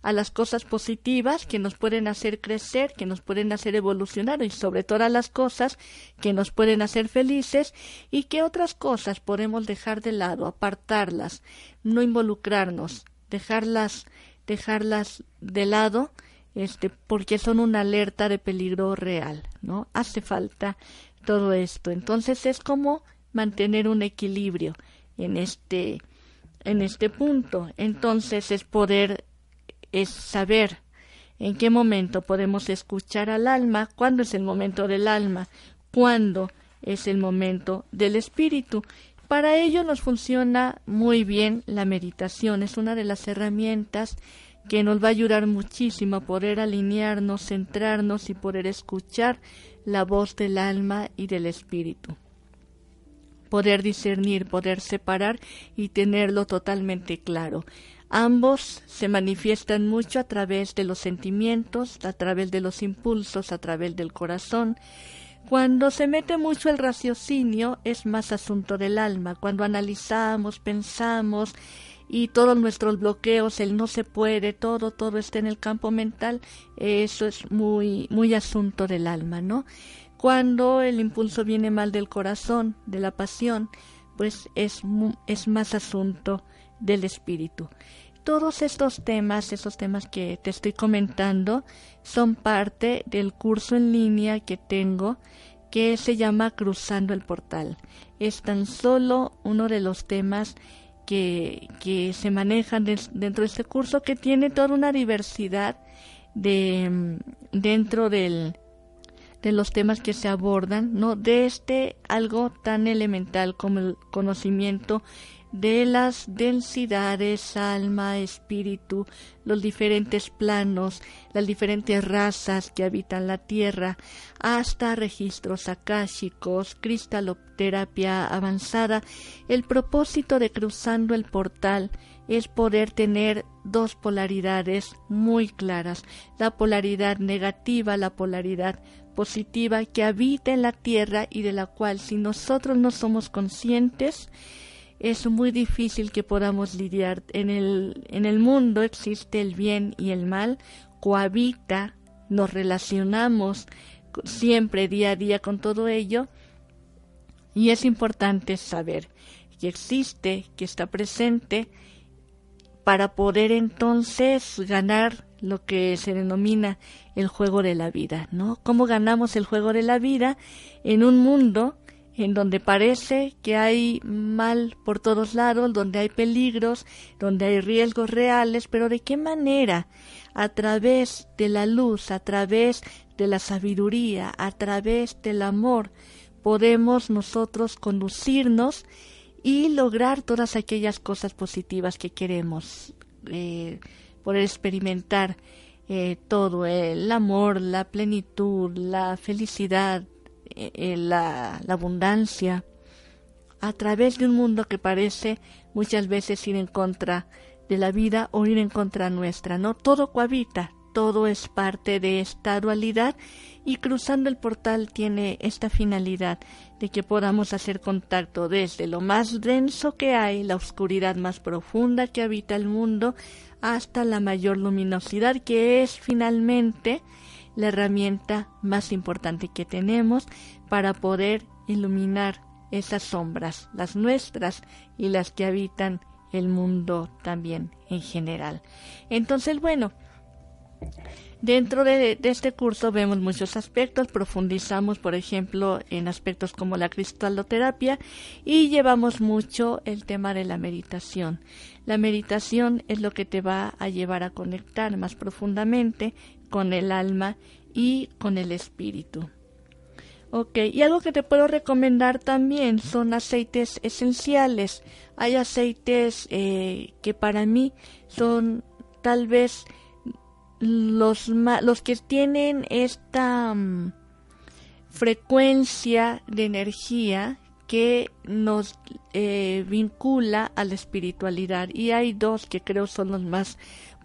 a 0.02 0.12
las 0.12 0.30
cosas 0.30 0.64
positivas 0.64 1.46
que 1.46 1.58
nos 1.58 1.74
pueden 1.74 2.08
hacer 2.08 2.40
crecer, 2.40 2.92
que 2.96 3.06
nos 3.06 3.20
pueden 3.20 3.52
hacer 3.52 3.74
evolucionar 3.74 4.42
y 4.42 4.50
sobre 4.50 4.84
todas 4.84 5.10
las 5.10 5.28
cosas 5.28 5.78
que 6.20 6.32
nos 6.32 6.50
pueden 6.50 6.82
hacer 6.82 7.08
felices 7.08 7.74
y 8.10 8.24
que 8.24 8.42
otras 8.42 8.74
cosas 8.74 9.20
podemos 9.20 9.66
dejar 9.66 10.00
de 10.00 10.12
lado, 10.12 10.46
apartarlas, 10.46 11.42
no 11.82 12.02
involucrarnos, 12.02 13.04
dejarlas 13.30 14.06
dejarlas 14.48 15.22
de 15.40 15.66
lado 15.66 16.10
este, 16.56 16.90
porque 16.90 17.38
son 17.38 17.60
una 17.60 17.82
alerta 17.82 18.28
de 18.28 18.38
peligro 18.38 18.96
real, 18.96 19.44
¿no? 19.62 19.86
Hace 19.92 20.20
falta 20.22 20.76
todo 21.24 21.52
esto. 21.52 21.92
Entonces 21.92 22.46
es 22.46 22.58
como 22.58 23.04
mantener 23.32 23.86
un 23.86 24.02
equilibrio 24.02 24.74
en 25.16 25.36
este, 25.36 26.00
en 26.64 26.82
este 26.82 27.10
punto. 27.10 27.68
Entonces 27.76 28.50
es 28.50 28.64
poder, 28.64 29.24
es 29.92 30.08
saber 30.08 30.78
en 31.38 31.56
qué 31.56 31.70
momento 31.70 32.22
podemos 32.22 32.68
escuchar 32.68 33.30
al 33.30 33.46
alma, 33.46 33.88
cuándo 33.94 34.22
es 34.22 34.34
el 34.34 34.42
momento 34.42 34.88
del 34.88 35.06
alma, 35.08 35.48
cuándo 35.92 36.50
es 36.82 37.06
el 37.06 37.18
momento 37.18 37.84
del 37.92 38.16
espíritu. 38.16 38.82
Para 39.28 39.56
ello 39.56 39.84
nos 39.84 40.00
funciona 40.00 40.80
muy 40.86 41.24
bien 41.24 41.62
la 41.66 41.84
meditación, 41.84 42.62
es 42.62 42.76
una 42.76 42.94
de 42.94 43.04
las 43.04 43.28
herramientas 43.28 44.16
que 44.68 44.82
nos 44.82 45.02
va 45.02 45.08
a 45.08 45.10
ayudar 45.10 45.46
muchísimo 45.46 46.16
a 46.16 46.20
poder 46.20 46.60
alinearnos, 46.60 47.46
centrarnos 47.46 48.30
y 48.30 48.34
poder 48.34 48.66
escuchar 48.66 49.40
la 49.84 50.04
voz 50.04 50.36
del 50.36 50.58
alma 50.58 51.10
y 51.16 51.26
del 51.26 51.46
espíritu. 51.46 52.16
Poder 53.48 53.82
discernir, 53.82 54.46
poder 54.46 54.80
separar 54.80 55.40
y 55.74 55.88
tenerlo 55.88 56.46
totalmente 56.46 57.18
claro. 57.18 57.64
Ambos 58.10 58.82
se 58.86 59.08
manifiestan 59.08 59.88
mucho 59.88 60.18
a 60.18 60.24
través 60.24 60.74
de 60.74 60.84
los 60.84 60.98
sentimientos, 60.98 61.98
a 62.04 62.12
través 62.12 62.50
de 62.50 62.60
los 62.60 62.82
impulsos, 62.82 63.52
a 63.52 63.58
través 63.58 63.96
del 63.96 64.12
corazón. 64.12 64.76
Cuando 65.48 65.90
se 65.90 66.06
mete 66.06 66.36
mucho 66.38 66.70
el 66.70 66.78
raciocinio 66.78 67.78
es 67.84 68.06
más 68.06 68.32
asunto 68.32 68.78
del 68.78 68.98
alma. 68.98 69.34
Cuando 69.34 69.64
analizamos, 69.64 70.58
pensamos, 70.58 71.54
y 72.08 72.28
todos 72.28 72.56
nuestros 72.56 72.98
bloqueos, 72.98 73.60
el 73.60 73.76
no 73.76 73.86
se 73.86 74.04
puede, 74.04 74.54
todo, 74.54 74.90
todo 74.90 75.18
está 75.18 75.38
en 75.38 75.46
el 75.46 75.58
campo 75.58 75.90
mental, 75.90 76.40
eso 76.76 77.26
es 77.26 77.50
muy, 77.50 78.08
muy 78.10 78.32
asunto 78.32 78.86
del 78.86 79.06
alma, 79.06 79.42
¿no? 79.42 79.66
Cuando 80.16 80.80
el 80.80 80.98
impulso 81.00 81.44
viene 81.44 81.70
mal 81.70 81.92
del 81.92 82.08
corazón, 82.08 82.76
de 82.86 83.00
la 83.00 83.10
pasión, 83.10 83.68
pues 84.16 84.48
es, 84.54 84.82
es 85.26 85.46
más 85.46 85.74
asunto 85.74 86.42
del 86.80 87.04
espíritu. 87.04 87.68
Todos 88.24 88.62
estos 88.62 89.02
temas, 89.04 89.52
esos 89.52 89.76
temas 89.76 90.06
que 90.06 90.38
te 90.42 90.50
estoy 90.50 90.72
comentando, 90.72 91.64
son 92.02 92.34
parte 92.34 93.02
del 93.06 93.32
curso 93.32 93.76
en 93.76 93.92
línea 93.92 94.40
que 94.40 94.56
tengo 94.56 95.16
que 95.70 95.96
se 95.96 96.16
llama 96.16 96.50
Cruzando 96.50 97.14
el 97.14 97.22
Portal. 97.22 97.76
Es 98.18 98.42
tan 98.42 98.66
solo 98.66 99.32
uno 99.44 99.68
de 99.68 99.80
los 99.80 100.06
temas 100.06 100.56
que, 101.06 101.68
se 102.12 102.30
manejan 102.30 102.84
dentro 102.84 103.42
de 103.42 103.46
este 103.46 103.64
curso 103.64 104.02
que 104.02 104.14
tiene 104.14 104.50
toda 104.50 104.74
una 104.74 104.92
diversidad 104.92 105.78
de 106.34 107.18
dentro 107.52 108.10
del, 108.10 108.58
de 109.42 109.52
los 109.52 109.70
temas 109.70 110.00
que 110.00 110.12
se 110.12 110.28
abordan, 110.28 110.94
¿no? 110.94 111.16
De 111.16 111.46
este 111.46 111.96
algo 112.08 112.52
tan 112.62 112.86
elemental 112.86 113.56
como 113.56 113.78
el 113.78 113.96
conocimiento 114.10 115.02
de 115.52 115.86
las 115.86 116.24
densidades, 116.28 117.56
alma, 117.56 118.18
espíritu, 118.18 119.06
los 119.44 119.62
diferentes 119.62 120.30
planos, 120.30 121.02
las 121.32 121.46
diferentes 121.46 122.04
razas 122.04 122.70
que 122.70 122.84
habitan 122.84 123.26
la 123.26 123.38
Tierra, 123.38 123.96
hasta 124.40 124.94
registros 124.94 125.68
akáshicos, 125.68 126.74
cristaloterapia 126.74 128.26
avanzada. 128.26 129.02
El 129.48 129.64
propósito 129.64 130.38
de 130.38 130.50
cruzando 130.50 131.14
el 131.14 131.24
portal 131.24 131.90
es 132.28 132.46
poder 132.46 132.90
tener 132.90 133.44
dos 133.64 133.94
polaridades 133.94 134.94
muy 135.08 135.48
claras, 135.48 136.04
la 136.38 136.50
polaridad 136.56 137.18
negativa, 137.18 137.96
la 137.96 138.10
polaridad 138.10 138.80
positiva 139.14 139.84
que 139.84 140.04
habita 140.04 140.52
en 140.52 140.62
la 140.62 140.72
Tierra 140.72 141.26
y 141.30 141.42
de 141.42 141.52
la 141.52 141.66
cual 141.66 141.98
si 141.98 142.16
nosotros 142.16 142.76
no 142.76 142.90
somos 142.90 143.30
conscientes, 143.30 144.30
es 144.98 145.26
muy 145.26 145.50
difícil 145.50 146.10
que 146.12 146.22
podamos 146.22 146.74
lidiar. 146.74 147.22
En 147.32 147.50
el, 147.50 148.06
en 148.08 148.24
el 148.24 148.38
mundo 148.38 148.82
existe 148.82 149.40
el 149.40 149.54
bien 149.54 149.94
y 149.98 150.10
el 150.10 150.26
mal, 150.26 150.58
cohabita, 151.00 151.94
nos 152.28 152.52
relacionamos 152.52 153.66
siempre 154.24 154.88
día 154.88 155.12
a 155.12 155.16
día 155.16 155.38
con 155.38 155.58
todo 155.58 155.88
ello 155.88 156.26
y 157.54 157.70
es 157.70 157.84
importante 157.84 158.56
saber 158.56 159.08
que 159.60 159.68
existe, 159.68 160.46
que 160.56 160.64
está 160.64 160.86
presente 160.86 161.68
para 162.84 163.14
poder 163.14 163.52
entonces 163.52 164.60
ganar 164.66 165.26
lo 165.40 165.64
que 165.64 165.96
se 165.96 166.14
denomina 166.14 166.78
el 167.14 167.28
juego 167.28 167.62
de 167.62 167.74
la 167.74 167.90
vida, 167.90 168.28
¿no? 168.32 168.58
¿Cómo 168.62 168.86
ganamos 168.86 169.36
el 169.36 169.44
juego 169.44 169.72
de 169.72 169.82
la 169.82 169.98
vida 169.98 170.36
en 170.84 171.04
un 171.04 171.18
mundo 171.18 171.76
en 172.18 172.34
donde 172.34 172.58
parece 172.58 173.36
que 173.42 173.56
hay 173.56 174.00
mal 174.04 174.76
por 174.84 174.98
todos 174.98 175.34
lados, 175.34 175.72
donde 175.72 176.00
hay 176.00 176.08
peligros, 176.08 176.84
donde 177.18 177.46
hay 177.46 177.60
riesgos 177.60 178.10
reales, 178.10 178.66
pero 178.66 178.88
de 178.88 179.00
qué 179.00 179.16
manera 179.16 179.86
a 180.34 180.48
través 180.48 181.28
de 181.38 181.48
la 181.48 181.66
luz, 181.66 182.10
a 182.10 182.18
través 182.18 182.82
de 183.16 183.28
la 183.28 183.38
sabiduría, 183.38 184.32
a 184.36 184.50
través 184.50 185.20
del 185.22 185.42
amor, 185.42 185.90
podemos 186.42 187.08
nosotros 187.08 187.76
conducirnos 187.76 188.84
y 189.42 189.68
lograr 189.68 190.22
todas 190.22 190.56
aquellas 190.56 190.98
cosas 190.98 191.34
positivas 191.34 191.98
que 191.98 192.10
queremos, 192.10 192.94
eh, 193.30 193.78
poder 194.24 194.42
experimentar 194.42 195.36
eh, 195.88 196.16
todo, 196.28 196.66
el 196.66 197.10
amor, 197.12 197.60
la 197.60 197.84
plenitud, 197.84 198.76
la 198.76 199.16
felicidad, 199.16 200.04
eh, 200.58 200.96
la, 200.96 201.60
la 201.64 201.74
abundancia, 201.74 202.64
a 203.60 203.72
través 203.72 204.18
de 204.18 204.26
un 204.26 204.34
mundo 204.34 204.64
que 204.64 204.78
parece 204.78 205.38
muchas 205.74 206.06
veces 206.08 206.46
ir 206.46 206.56
en 206.56 206.66
contra 206.66 207.26
de 207.68 207.78
la 207.78 207.92
vida 207.92 208.28
o 208.32 208.46
ir 208.46 208.58
en 208.58 208.68
contra 208.68 209.10
nuestra, 209.10 209.58
¿no? 209.58 209.74
Todo 209.74 210.12
cohabita, 210.12 210.72
todo 210.94 211.26
es 211.26 211.48
parte 211.48 212.00
de 212.00 212.20
esta 212.20 212.60
dualidad 212.60 213.16
y 213.64 213.76
cruzando 213.76 214.28
el 214.30 214.36
portal 214.36 214.90
tiene 214.92 215.36
esta 215.40 215.68
finalidad 215.68 216.38
de 216.80 216.88
que 216.88 217.02
podamos 217.02 217.52
hacer 217.52 217.80
contacto 217.80 218.48
desde 218.48 218.86
lo 218.86 219.00
más 219.00 219.40
denso 219.40 219.96
que 219.96 220.14
hay, 220.14 220.42
la 220.42 220.56
oscuridad 220.56 221.16
más 221.16 221.40
profunda 221.40 222.06
que 222.06 222.22
habita 222.22 222.56
el 222.56 222.66
mundo, 222.66 223.14
hasta 223.60 224.04
la 224.04 224.20
mayor 224.20 224.56
luminosidad 224.56 225.36
que 225.42 225.82
es 225.82 225.98
finalmente 225.98 227.02
la 227.58 227.68
herramienta 227.68 228.46
más 228.62 228.92
importante 228.92 229.48
que 229.48 229.64
tenemos 229.64 230.28
para 230.68 230.94
poder 230.94 231.42
iluminar 231.66 232.40
esas 232.70 233.02
sombras, 233.02 233.68
las 233.74 233.96
nuestras 233.96 234.62
y 234.96 235.08
las 235.08 235.32
que 235.32 235.44
habitan 235.44 236.00
el 236.32 236.46
mundo 236.46 237.10
también 237.24 237.72
en 237.90 238.00
general. 238.00 238.62
Entonces, 239.10 239.60
bueno, 239.60 239.90
Dentro 241.40 241.84
de, 241.84 242.18
este 242.24 242.50
curso 242.50 242.90
vemos 242.90 243.18
muchos 243.18 243.56
aspectos, 243.56 244.08
profundizamos, 244.08 244.98
por 244.98 245.14
ejemplo, 245.14 245.78
en 245.88 246.08
aspectos 246.08 246.52
como 246.52 246.76
la 246.76 246.88
cristaloterapia 246.88 248.00
y 248.44 248.68
llevamos 248.70 249.20
mucho 249.20 249.80
el 249.84 250.04
tema 250.04 250.34
de 250.34 250.44
la 250.44 250.58
meditación. 250.58 251.40
La 251.86 251.96
meditación 251.96 252.82
es 252.88 253.00
lo 253.00 253.12
que 253.12 253.24
te 253.24 253.40
va 253.40 253.74
a 253.78 253.88
llevar 253.88 254.24
a 254.24 254.30
conectar 254.30 254.96
más 254.96 255.14
profundamente 255.14 256.12
con 256.50 256.72
el 256.72 256.92
alma 256.92 257.36
y 257.72 258.08
con 258.18 258.38
el 258.38 258.52
espíritu. 258.52 259.28
Ok, 260.30 260.58
y 260.72 260.82
algo 260.82 261.00
que 261.00 261.12
te 261.12 261.22
puedo 261.22 261.46
recomendar 261.46 262.18
también 262.18 262.80
son 262.80 263.14
aceites 263.14 263.80
esenciales. 263.82 264.82
Hay 265.16 265.36
aceites 265.36 266.28
eh, 266.30 266.92
que 267.00 267.14
para 267.14 267.46
mí 267.46 267.72
son 268.08 268.62
tal 269.00 269.26
vez 269.26 269.64
los, 270.60 271.28
los 271.28 271.82
que 271.82 271.96
tienen 271.96 272.66
esta 272.68 273.54
mm, 273.54 273.92
frecuencia 274.90 276.22
de 276.26 276.44
energía 276.44 277.38
que 277.66 278.10
nos 278.24 278.78
eh, 279.12 279.64
vincula 279.68 280.50
a 280.56 280.64
la 280.64 280.74
espiritualidad 280.74 281.68
y 281.72 281.92
hay 281.92 282.14
dos 282.14 282.46
que 282.46 282.62
creo 282.62 282.86
son 282.86 283.12
los 283.12 283.22
más 283.22 283.58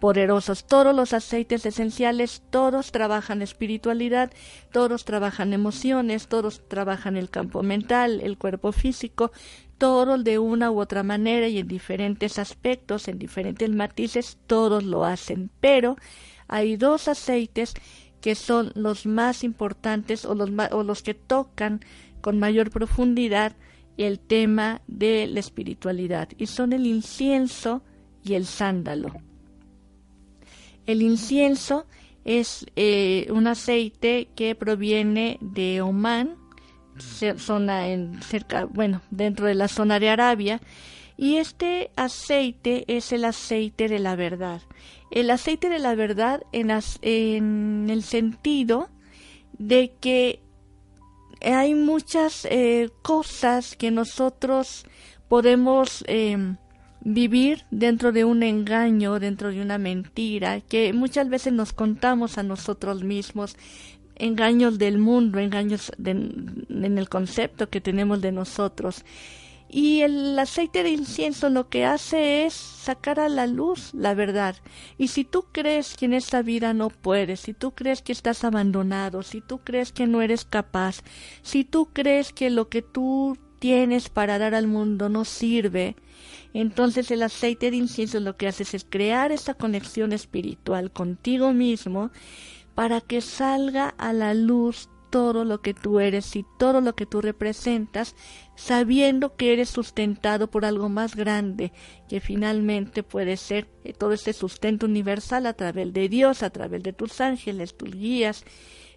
poderosos. 0.04 0.66
Todos 0.66 0.94
los 0.94 1.14
aceites 1.14 1.64
esenciales, 1.64 2.42
todos 2.50 2.92
trabajan 2.92 3.40
espiritualidad, 3.40 4.30
todos 4.70 5.06
trabajan 5.06 5.54
emociones, 5.54 6.26
todos 6.28 6.60
trabajan 6.68 7.16
el 7.16 7.30
campo 7.30 7.62
mental, 7.62 8.20
el 8.22 8.36
cuerpo 8.36 8.72
físico, 8.72 9.32
todos 9.78 10.22
de 10.22 10.38
una 10.38 10.70
u 10.70 10.78
otra 10.78 11.02
manera 11.02 11.48
y 11.48 11.56
en 11.58 11.68
diferentes 11.68 12.38
aspectos, 12.38 13.08
en 13.08 13.18
diferentes 13.18 13.70
matices, 13.70 14.36
todos 14.46 14.84
lo 14.84 15.06
hacen, 15.06 15.50
pero 15.60 15.96
hay 16.48 16.76
dos 16.76 17.08
aceites 17.08 17.72
que 18.20 18.34
son 18.34 18.72
los 18.74 19.06
más 19.06 19.42
importantes 19.42 20.26
o 20.26 20.34
los, 20.34 20.50
o 20.72 20.82
los 20.82 21.02
que 21.02 21.14
tocan 21.14 21.80
con 22.20 22.38
mayor 22.38 22.68
profundidad 22.70 23.56
el 23.96 24.18
tema 24.20 24.82
de 24.86 25.26
la 25.28 25.40
espiritualidad 25.40 26.28
y 26.36 26.44
son 26.44 26.74
el 26.74 26.84
incienso 26.84 27.80
y 28.22 28.34
el 28.34 28.44
sándalo. 28.44 29.10
El 30.86 31.02
incienso 31.02 31.86
es 32.24 32.66
eh, 32.76 33.26
un 33.30 33.46
aceite 33.46 34.28
que 34.34 34.54
proviene 34.54 35.38
de 35.40 35.82
Omán, 35.82 36.36
zona 37.36 37.88
en 37.88 38.22
cerca, 38.22 38.66
bueno, 38.66 39.02
dentro 39.10 39.46
de 39.46 39.54
la 39.54 39.68
zona 39.68 39.98
de 39.98 40.10
Arabia, 40.10 40.60
y 41.16 41.36
este 41.36 41.90
aceite 41.96 42.84
es 42.88 43.12
el 43.12 43.24
aceite 43.24 43.88
de 43.88 43.98
la 43.98 44.16
verdad. 44.16 44.62
El 45.10 45.30
aceite 45.30 45.68
de 45.68 45.78
la 45.78 45.94
verdad 45.94 46.42
en, 46.52 46.70
en 47.02 47.86
el 47.88 48.02
sentido 48.02 48.88
de 49.58 49.92
que 50.00 50.40
hay 51.40 51.74
muchas 51.74 52.46
eh, 52.50 52.90
cosas 53.02 53.76
que 53.76 53.90
nosotros 53.90 54.86
podemos 55.28 56.04
em, 56.06 56.56
vivir 57.04 57.64
dentro 57.70 58.12
de 58.12 58.24
un 58.24 58.42
engaño, 58.42 59.20
dentro 59.20 59.50
de 59.50 59.60
una 59.60 59.78
mentira, 59.78 60.60
que 60.60 60.92
muchas 60.92 61.28
veces 61.28 61.52
nos 61.52 61.72
contamos 61.72 62.38
a 62.38 62.42
nosotros 62.42 63.04
mismos, 63.04 63.56
engaños 64.16 64.78
del 64.78 64.98
mundo, 64.98 65.38
engaños 65.38 65.92
en 66.02 66.98
el 66.98 67.08
concepto 67.08 67.68
que 67.68 67.80
tenemos 67.80 68.20
de 68.20 68.32
nosotros. 68.32 69.04
Y 69.76 70.02
el 70.02 70.38
aceite 70.38 70.84
de 70.84 70.90
incienso 70.90 71.50
lo 71.50 71.68
que 71.68 71.84
hace 71.84 72.46
es 72.46 72.54
sacar 72.54 73.18
a 73.18 73.28
la 73.28 73.48
luz 73.48 73.92
la 73.92 74.14
verdad. 74.14 74.54
Y 74.98 75.08
si 75.08 75.24
tú 75.24 75.46
crees 75.50 75.96
que 75.96 76.04
en 76.04 76.12
esta 76.12 76.42
vida 76.42 76.74
no 76.74 76.90
puedes, 76.90 77.40
si 77.40 77.54
tú 77.54 77.72
crees 77.72 78.00
que 78.00 78.12
estás 78.12 78.44
abandonado, 78.44 79.24
si 79.24 79.40
tú 79.40 79.58
crees 79.64 79.90
que 79.90 80.06
no 80.06 80.22
eres 80.22 80.44
capaz, 80.44 81.02
si 81.42 81.64
tú 81.64 81.88
crees 81.92 82.32
que 82.32 82.50
lo 82.50 82.68
que 82.68 82.82
tú 82.82 83.36
tienes 83.58 84.10
para 84.10 84.38
dar 84.38 84.54
al 84.54 84.68
mundo 84.68 85.08
no 85.08 85.24
sirve, 85.24 85.96
entonces 86.60 87.10
el 87.10 87.22
aceite 87.22 87.70
de 87.70 87.76
incienso 87.76 88.20
lo 88.20 88.36
que 88.36 88.48
hace 88.48 88.62
es 88.62 88.86
crear 88.88 89.32
esa 89.32 89.54
conexión 89.54 90.12
espiritual 90.12 90.90
contigo 90.92 91.52
mismo 91.52 92.10
para 92.74 93.00
que 93.00 93.20
salga 93.20 93.88
a 93.98 94.12
la 94.12 94.34
luz 94.34 94.88
todo 95.14 95.44
lo 95.44 95.62
que 95.62 95.74
tú 95.74 96.00
eres 96.00 96.34
y 96.34 96.44
todo 96.58 96.80
lo 96.80 96.96
que 96.96 97.06
tú 97.06 97.20
representas, 97.20 98.16
sabiendo 98.56 99.36
que 99.36 99.52
eres 99.52 99.68
sustentado 99.68 100.50
por 100.50 100.64
algo 100.64 100.88
más 100.88 101.14
grande, 101.14 101.72
que 102.08 102.18
finalmente 102.18 103.04
puede 103.04 103.36
ser 103.36 103.68
eh, 103.84 103.92
todo 103.92 104.12
este 104.12 104.32
sustento 104.32 104.86
universal 104.86 105.46
a 105.46 105.52
través 105.52 105.92
de 105.92 106.08
Dios, 106.08 106.42
a 106.42 106.50
través 106.50 106.82
de 106.82 106.92
tus 106.92 107.20
ángeles, 107.20 107.76
tus 107.76 107.92
guías, 107.92 108.44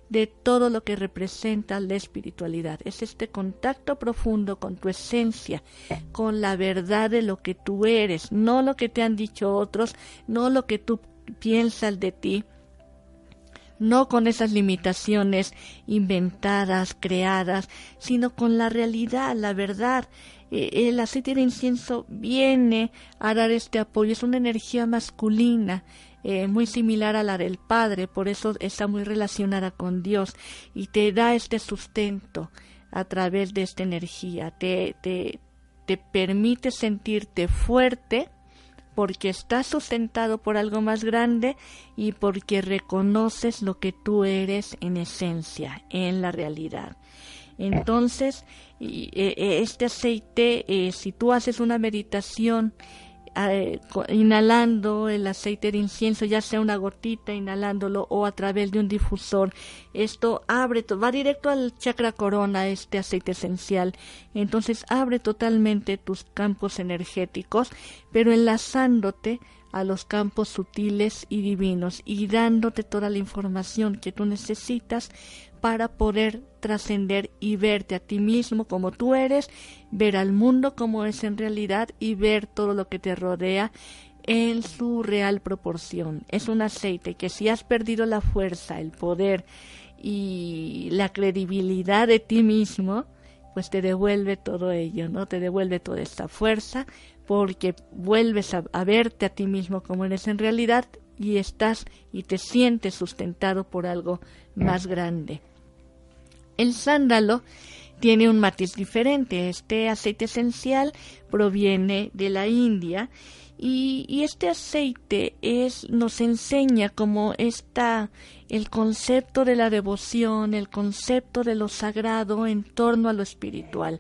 de 0.10 0.28
todo 0.28 0.70
lo 0.70 0.84
que 0.84 0.96
representa 0.96 1.80
la 1.80 1.96
espiritualidad. 1.96 2.80
Es 2.86 3.02
este 3.02 3.28
contacto 3.28 4.00
profundo 4.00 4.60
con 4.60 4.76
tu 4.76 4.90
esencia, 4.90 5.64
con 6.12 6.42
la 6.42 6.56
verdad 6.56 7.10
de 7.10 7.22
lo 7.22 7.42
que 7.42 7.56
tú 7.56 7.86
eres, 7.86 8.32
no 8.32 8.62
lo 8.62 8.76
que 8.76 8.90
te 8.90 9.04
han 9.04 9.16
dicho 9.16 9.56
otros, 9.56 9.96
no 10.28 10.50
lo 10.50 10.66
que 10.66 10.80
tú 10.80 11.00
piensas 11.40 12.00
de 12.00 12.12
ti, 12.12 12.44
no 13.80 14.08
con 14.08 14.28
esas 14.28 14.52
limitaciones 14.52 15.54
inventadas, 15.86 16.96
creadas, 17.00 17.70
sino 18.00 18.36
con 18.36 18.58
la 18.58 18.70
realidad, 18.70 19.36
la 19.36 19.54
verdad. 19.54 20.08
Eh, 20.50 20.88
el 20.90 21.00
aceite 21.00 21.36
de 21.36 21.42
incienso 21.42 22.06
viene 22.08 22.92
a 23.20 23.34
dar 23.34 23.52
este 23.52 23.80
apoyo, 23.80 24.14
es 24.14 24.24
una 24.24 24.38
energía 24.38 24.86
masculina, 24.86 25.84
eh, 26.30 26.46
muy 26.50 26.66
similar 26.66 27.16
a 27.16 27.24
la 27.24 27.38
del 27.38 27.58
Padre, 27.58 28.10
por 28.10 28.28
eso 28.28 28.54
está 28.60 28.86
muy 28.86 29.06
relacionada 29.06 29.72
con 29.72 30.04
Dios 30.04 30.36
y 30.76 30.88
te 30.88 31.14
da 31.14 31.34
este 31.34 31.58
sustento 31.58 32.52
a 32.92 33.06
través 33.06 33.54
de 33.54 33.62
esta 33.62 33.84
energía, 33.84 34.52
te, 34.52 34.98
te, 35.02 35.40
te 35.86 35.96
permite 35.96 36.72
sentirte 36.72 37.48
fuerte, 37.48 38.28
porque 38.94 39.30
estás 39.30 39.68
sustentado 39.68 40.40
por 40.40 40.58
algo 40.58 40.82
más 40.82 41.06
grande 41.06 41.56
y 41.96 42.12
porque 42.12 42.62
reconoces 42.62 43.62
lo 43.62 43.80
que 43.80 43.94
tú 43.94 44.26
eres 44.26 44.76
en 44.82 44.98
esencia, 44.98 45.86
en 45.90 46.22
la 46.22 46.34
realidad. 46.34 46.98
Entonces, 47.58 48.44
eh, 48.82 49.62
este 49.62 49.86
aceite, 49.86 50.66
eh, 50.68 50.92
si 50.92 51.14
tú 51.14 51.32
haces 51.32 51.62
una 51.62 51.78
meditación 51.78 52.74
inhalando 54.10 55.10
el 55.10 55.28
aceite 55.28 55.72
de 55.72 55.78
incienso, 55.78 56.26
ya 56.26 56.42
sea 56.42 56.60
una 56.60 56.76
gotita, 56.76 57.34
inhalándolo 57.34 58.08
o 58.10 58.26
a 58.26 58.32
través 58.32 58.72
de 58.72 58.80
un 58.80 58.88
difusor, 58.88 59.54
esto 59.94 60.44
abre, 60.48 60.84
va 61.02 61.12
directo 61.12 61.50
al 61.50 61.78
chakra 61.78 62.12
corona 62.12 62.68
este 62.68 62.98
aceite 62.98 63.32
esencial. 63.32 63.94
Entonces 64.34 64.86
abre 64.90 65.20
totalmente 65.20 65.98
tus 65.98 66.24
campos 66.34 66.80
energéticos, 66.80 67.70
pero 68.12 68.32
enlazándote 68.32 69.40
a 69.72 69.84
los 69.84 70.06
campos 70.06 70.50
sutiles 70.50 71.26
y 71.30 71.42
divinos 71.42 72.02
y 72.06 72.28
dándote 72.28 72.84
toda 72.84 73.10
la 73.10 73.18
información 73.18 74.00
que 74.00 74.12
tú 74.12 74.26
necesitas 74.26 75.12
para 75.60 75.88
poder 75.88 76.42
trascender 76.60 77.30
y 77.40 77.56
verte 77.56 77.96
a 77.96 78.00
ti 78.00 78.20
mismo 78.20 78.66
como 78.66 78.92
tú 78.92 79.16
eres, 79.16 79.50
ver 79.92 80.18
al 80.18 80.32
mundo 80.32 80.76
como 80.76 81.06
es 81.06 81.24
en 81.24 81.38
realidad 81.38 81.90
y 82.00 82.16
ver 82.16 82.48
todo 82.48 82.74
lo 82.74 82.88
que 82.88 83.00
te 83.00 83.16
rodea 83.16 83.72
en 84.24 84.62
su 84.62 85.04
real 85.04 85.42
proporción. 85.42 86.24
Es 86.28 86.50
un 86.50 86.62
aceite 86.62 87.16
que 87.16 87.30
si 87.30 87.50
has 87.50 87.64
perdido 87.64 88.06
la 88.06 88.22
fuerza, 88.22 88.80
el 88.80 88.92
poder 88.92 89.46
y 89.98 90.90
la 90.92 91.10
credibilidad 91.10 92.08
de 92.08 92.20
ti 92.20 92.44
mismo, 92.44 93.06
pues 93.54 93.70
te 93.70 93.82
devuelve 93.82 94.38
todo 94.38 94.72
ello, 94.72 95.10
¿no? 95.10 95.28
Te 95.28 95.40
devuelve 95.40 95.80
toda 95.80 96.02
esta 96.02 96.28
fuerza 96.28 96.86
porque 97.26 97.74
vuelves 97.92 98.54
a, 98.54 98.64
a 98.72 98.84
verte 98.84 99.26
a 99.26 99.30
ti 99.30 99.48
mismo 99.48 99.82
como 99.82 100.06
eres 100.06 100.28
en 100.28 100.38
realidad 100.38 100.86
y 101.18 101.38
estás 101.38 101.86
y 102.12 102.24
te 102.24 102.38
sientes 102.38 102.94
sustentado 102.94 103.64
por 103.64 103.88
algo 103.88 104.20
más 104.56 104.88
grande. 104.88 105.42
El 106.58 106.74
sándalo 106.74 107.44
tiene 108.00 108.30
un 108.30 108.40
matiz 108.40 108.74
diferente. 108.74 109.50
Este 109.50 109.90
aceite 109.90 110.26
esencial 110.26 110.94
proviene 111.30 112.12
de 112.14 112.30
la 112.30 112.48
India 112.48 113.10
y, 113.60 114.22
este 114.24 114.50
aceite 114.50 115.36
es 115.42 115.90
nos 115.90 116.22
enseña 116.22 116.90
como 116.90 117.34
está 117.40 118.12
el 118.50 118.70
concepto 118.70 119.46
de 119.46 119.56
la 119.56 119.72
devoción, 119.72 120.54
el 120.54 120.70
concepto 120.70 121.44
de 121.44 121.56
lo 121.56 121.68
sagrado 121.68 122.46
en 122.46 122.64
torno 122.64 123.10
a 123.10 123.14
lo 123.14 123.24
espiritual. 123.24 124.00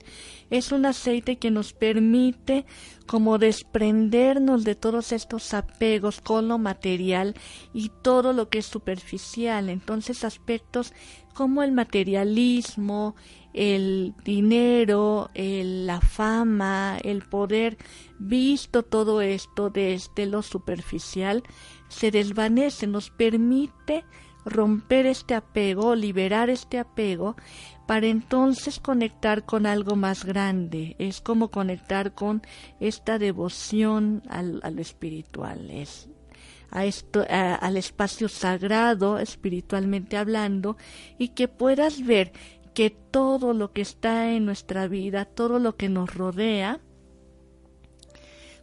Es 0.51 0.71
un 0.71 0.85
aceite 0.85 1.37
que 1.37 1.49
nos 1.49 1.73
permite 1.73 2.65
como 3.07 3.39
desprendernos 3.39 4.63
de 4.63 4.75
todos 4.75 5.11
estos 5.11 5.53
apegos 5.55 6.21
con 6.21 6.47
lo 6.47 6.59
material 6.59 7.33
y 7.73 7.89
todo 8.03 8.33
lo 8.33 8.49
que 8.49 8.59
es 8.59 8.65
superficial. 8.67 9.69
Entonces 9.69 10.23
aspectos 10.23 10.93
como 11.37 11.61
el 11.61 11.71
materialismo, 11.71 13.15
el 13.53 14.15
dinero, 14.25 15.29
el- 15.35 15.85
la 15.85 16.01
fama, 16.01 16.97
el 17.03 17.21
poder, 17.21 17.77
visto 18.17 18.81
todo 18.81 19.21
esto 19.21 19.69
desde 19.69 20.25
lo 20.25 20.41
superficial, 20.41 21.43
se 21.89 22.09
desvanece, 22.09 22.87
nos 22.87 23.11
permite 23.11 24.03
romper 24.45 25.05
este 25.05 25.35
apego, 25.35 25.93
liberar 25.93 26.49
este 26.49 26.79
apego, 26.79 27.35
para 27.85 28.07
entonces 28.07 28.79
conectar 28.79 29.45
con 29.45 29.67
algo 29.67 29.95
más 29.95 30.25
grande. 30.25 30.95
Es 30.97 31.21
como 31.21 31.49
conectar 31.51 32.15
con 32.15 32.41
esta 32.79 33.19
devoción 33.19 34.23
al, 34.27 34.59
a 34.63 34.71
lo 34.71 34.81
espiritual. 34.81 35.69
Es 35.69 36.09
al 36.69 37.77
espacio 37.77 38.29
sagrado, 38.29 39.19
espiritualmente 39.19 40.17
hablando, 40.17 40.77
y 41.17 41.29
que 41.29 41.47
puedas 41.47 42.05
ver 42.05 42.31
que 42.73 42.89
todo 42.89 43.53
lo 43.53 43.71
que 43.71 43.81
está 43.81 44.31
en 44.31 44.45
nuestra 44.45 44.87
vida, 44.87 45.25
todo 45.25 45.59
lo 45.59 45.75
que 45.75 45.89
nos 45.89 46.13
rodea, 46.13 46.79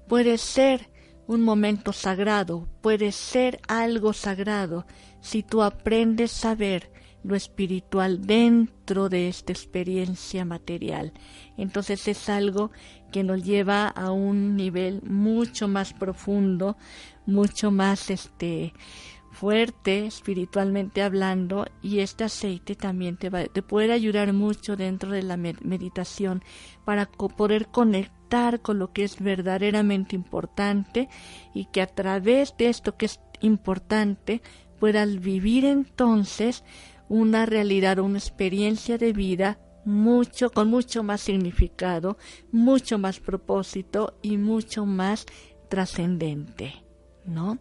puede 0.07 0.39
ser 0.39 0.91
un 1.27 1.43
momento 1.43 1.93
sagrado, 1.93 2.69
puede 2.81 3.11
ser 3.11 3.61
algo 3.67 4.13
sagrado, 4.13 4.87
si 5.21 5.43
tú 5.43 5.63
aprendes 5.63 6.45
a 6.45 6.55
ver 6.55 6.94
lo 7.25 7.35
espiritual 7.35 8.27
dentro 8.27 9.09
de 9.09 9.29
esta 9.29 9.53
experiencia 9.53 10.45
material. 10.45 11.13
Entonces 11.57 12.07
es 12.07 12.29
algo 12.29 12.71
que 13.11 13.25
nos 13.25 13.43
lleva 13.43 13.89
a 13.89 14.13
un 14.13 14.57
nivel 14.57 15.03
mucho 15.03 15.67
más 15.67 15.93
profundo, 15.95 16.77
mucho 17.27 17.71
más 17.71 18.11
este 18.11 18.75
fuerte 19.33 20.07
espiritualmente 20.07 21.03
hablando 21.03 21.67
y 21.83 21.99
este 21.99 22.23
aceite 22.23 22.77
también 22.77 23.17
te, 23.17 23.31
va, 23.31 23.45
te 23.47 23.63
puede 23.63 23.93
ayudar 23.93 24.33
mucho 24.33 24.77
dentro 24.77 25.11
de 25.11 25.25
la 25.25 25.37
med- 25.37 25.61
meditación 25.63 26.45
para 26.85 27.07
poder 27.07 27.67
conectar 27.67 28.61
con 28.61 28.79
lo 28.79 28.93
que 28.93 29.03
es 29.03 29.21
verdaderamente 29.21 30.15
importante 30.15 31.09
y 31.53 31.65
que 31.67 31.83
a 31.83 31.87
través 31.89 32.57
de 32.57 32.69
esto 32.69 32.97
que 32.97 33.07
es 33.07 33.19
importante 33.41 34.41
puedas 34.79 35.21
vivir 35.21 35.65
entonces 35.65 36.63
una 37.09 37.47
realidad 37.47 37.99
una 37.99 38.19
experiencia 38.19 38.99
de 38.99 39.13
vida 39.13 39.59
mucho 39.85 40.51
con 40.51 40.71
mucho 40.71 41.03
más 41.03 41.21
significado, 41.21 42.17
mucho 42.51 42.99
más 42.99 43.21
propósito 43.21 44.19
y 44.23 44.39
mucho 44.39 44.87
más 44.87 45.27
trascendente, 45.69 46.83
¿no? 47.27 47.59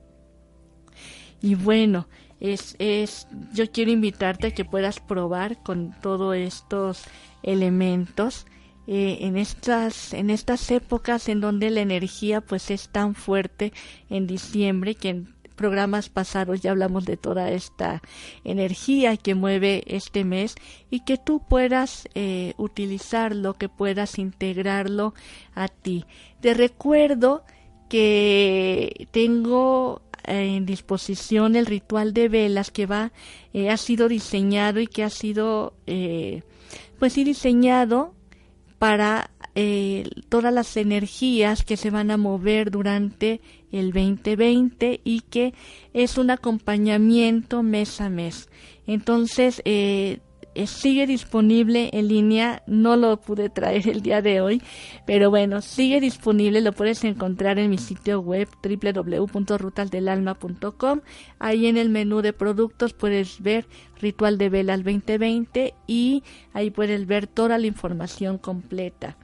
Y 1.41 1.55
bueno, 1.55 2.07
es, 2.39 2.75
es, 2.79 3.27
yo 3.53 3.69
quiero 3.71 3.91
invitarte 3.91 4.47
a 4.47 4.51
que 4.51 4.65
puedas 4.65 4.99
probar 4.99 5.61
con 5.63 5.93
todos 6.01 6.35
estos 6.35 7.03
elementos 7.41 8.45
eh, 8.85 9.19
en 9.21 9.37
estas 9.37 10.13
en 10.13 10.29
estas 10.29 10.69
épocas 10.69 11.29
en 11.29 11.39
donde 11.39 11.69
la 11.69 11.79
energía 11.79 12.41
pues 12.41 12.69
es 12.69 12.89
tan 12.89 13.15
fuerte 13.15 13.71
en 14.09 14.27
diciembre 14.27 14.95
que 14.95 15.23
programas 15.55 16.09
pasados 16.09 16.61
ya 16.61 16.71
hablamos 16.71 17.05
de 17.05 17.17
toda 17.17 17.51
esta 17.51 18.01
energía 18.43 19.17
que 19.17 19.35
mueve 19.35 19.83
este 19.87 20.23
mes 20.23 20.55
y 20.89 21.01
que 21.01 21.17
tú 21.17 21.41
puedas 21.47 22.07
eh, 22.15 22.53
utilizarlo, 22.57 23.53
que 23.53 23.69
puedas 23.69 24.19
integrarlo 24.19 25.13
a 25.55 25.67
ti. 25.67 26.05
Te 26.41 26.53
recuerdo 26.53 27.43
que 27.89 29.07
tengo 29.11 30.01
en 30.25 30.65
disposición 30.65 31.55
el 31.55 31.65
ritual 31.65 32.13
de 32.13 32.29
velas 32.29 32.71
que 32.71 32.85
va 32.85 33.11
eh, 33.53 33.69
ha 33.69 33.77
sido 33.77 34.07
diseñado 34.07 34.79
y 34.79 34.87
que 34.87 35.03
ha 35.03 35.09
sido 35.09 35.73
eh, 35.85 36.43
pues 36.97 37.13
sí 37.13 37.23
diseñado 37.23 38.13
para 38.79 39.31
eh, 39.55 40.09
todas 40.29 40.53
las 40.53 40.75
energías 40.77 41.63
que 41.63 41.77
se 41.77 41.91
van 41.91 42.09
a 42.09 42.17
mover 42.17 42.71
durante 42.71 43.41
el 43.73 43.91
2020 43.91 45.01
y 45.03 45.21
que 45.21 45.53
es 45.93 46.17
un 46.17 46.29
acompañamiento 46.29 47.63
mes 47.63 47.99
a 47.99 48.09
mes. 48.09 48.49
Entonces, 48.87 49.61
eh, 49.65 50.19
eh, 50.55 50.67
sigue 50.67 51.07
disponible 51.07 51.89
en 51.93 52.07
línea, 52.07 52.61
no 52.67 52.95
lo 52.95 53.19
pude 53.19 53.49
traer 53.49 53.89
el 53.89 54.03
día 54.03 54.21
de 54.21 54.39
hoy, 54.39 54.61
pero 55.07 55.31
bueno, 55.31 55.61
sigue 55.61 55.99
disponible, 55.99 56.61
lo 56.61 56.73
puedes 56.73 57.03
encontrar 57.03 57.57
en 57.57 57.71
mi 57.71 57.79
sitio 57.79 58.19
web 58.19 58.47
www.rutasdelalma.com. 58.61 61.01
Ahí 61.39 61.65
en 61.65 61.77
el 61.77 61.89
menú 61.89 62.21
de 62.21 62.33
productos 62.33 62.93
puedes 62.93 63.41
ver 63.41 63.65
Ritual 63.99 64.37
de 64.37 64.49
Velas 64.49 64.83
2020 64.83 65.73
y 65.87 66.21
ahí 66.53 66.69
puedes 66.69 67.07
ver 67.07 67.25
toda 67.25 67.57
la 67.57 67.65
información 67.65 68.37
completa. 68.37 69.17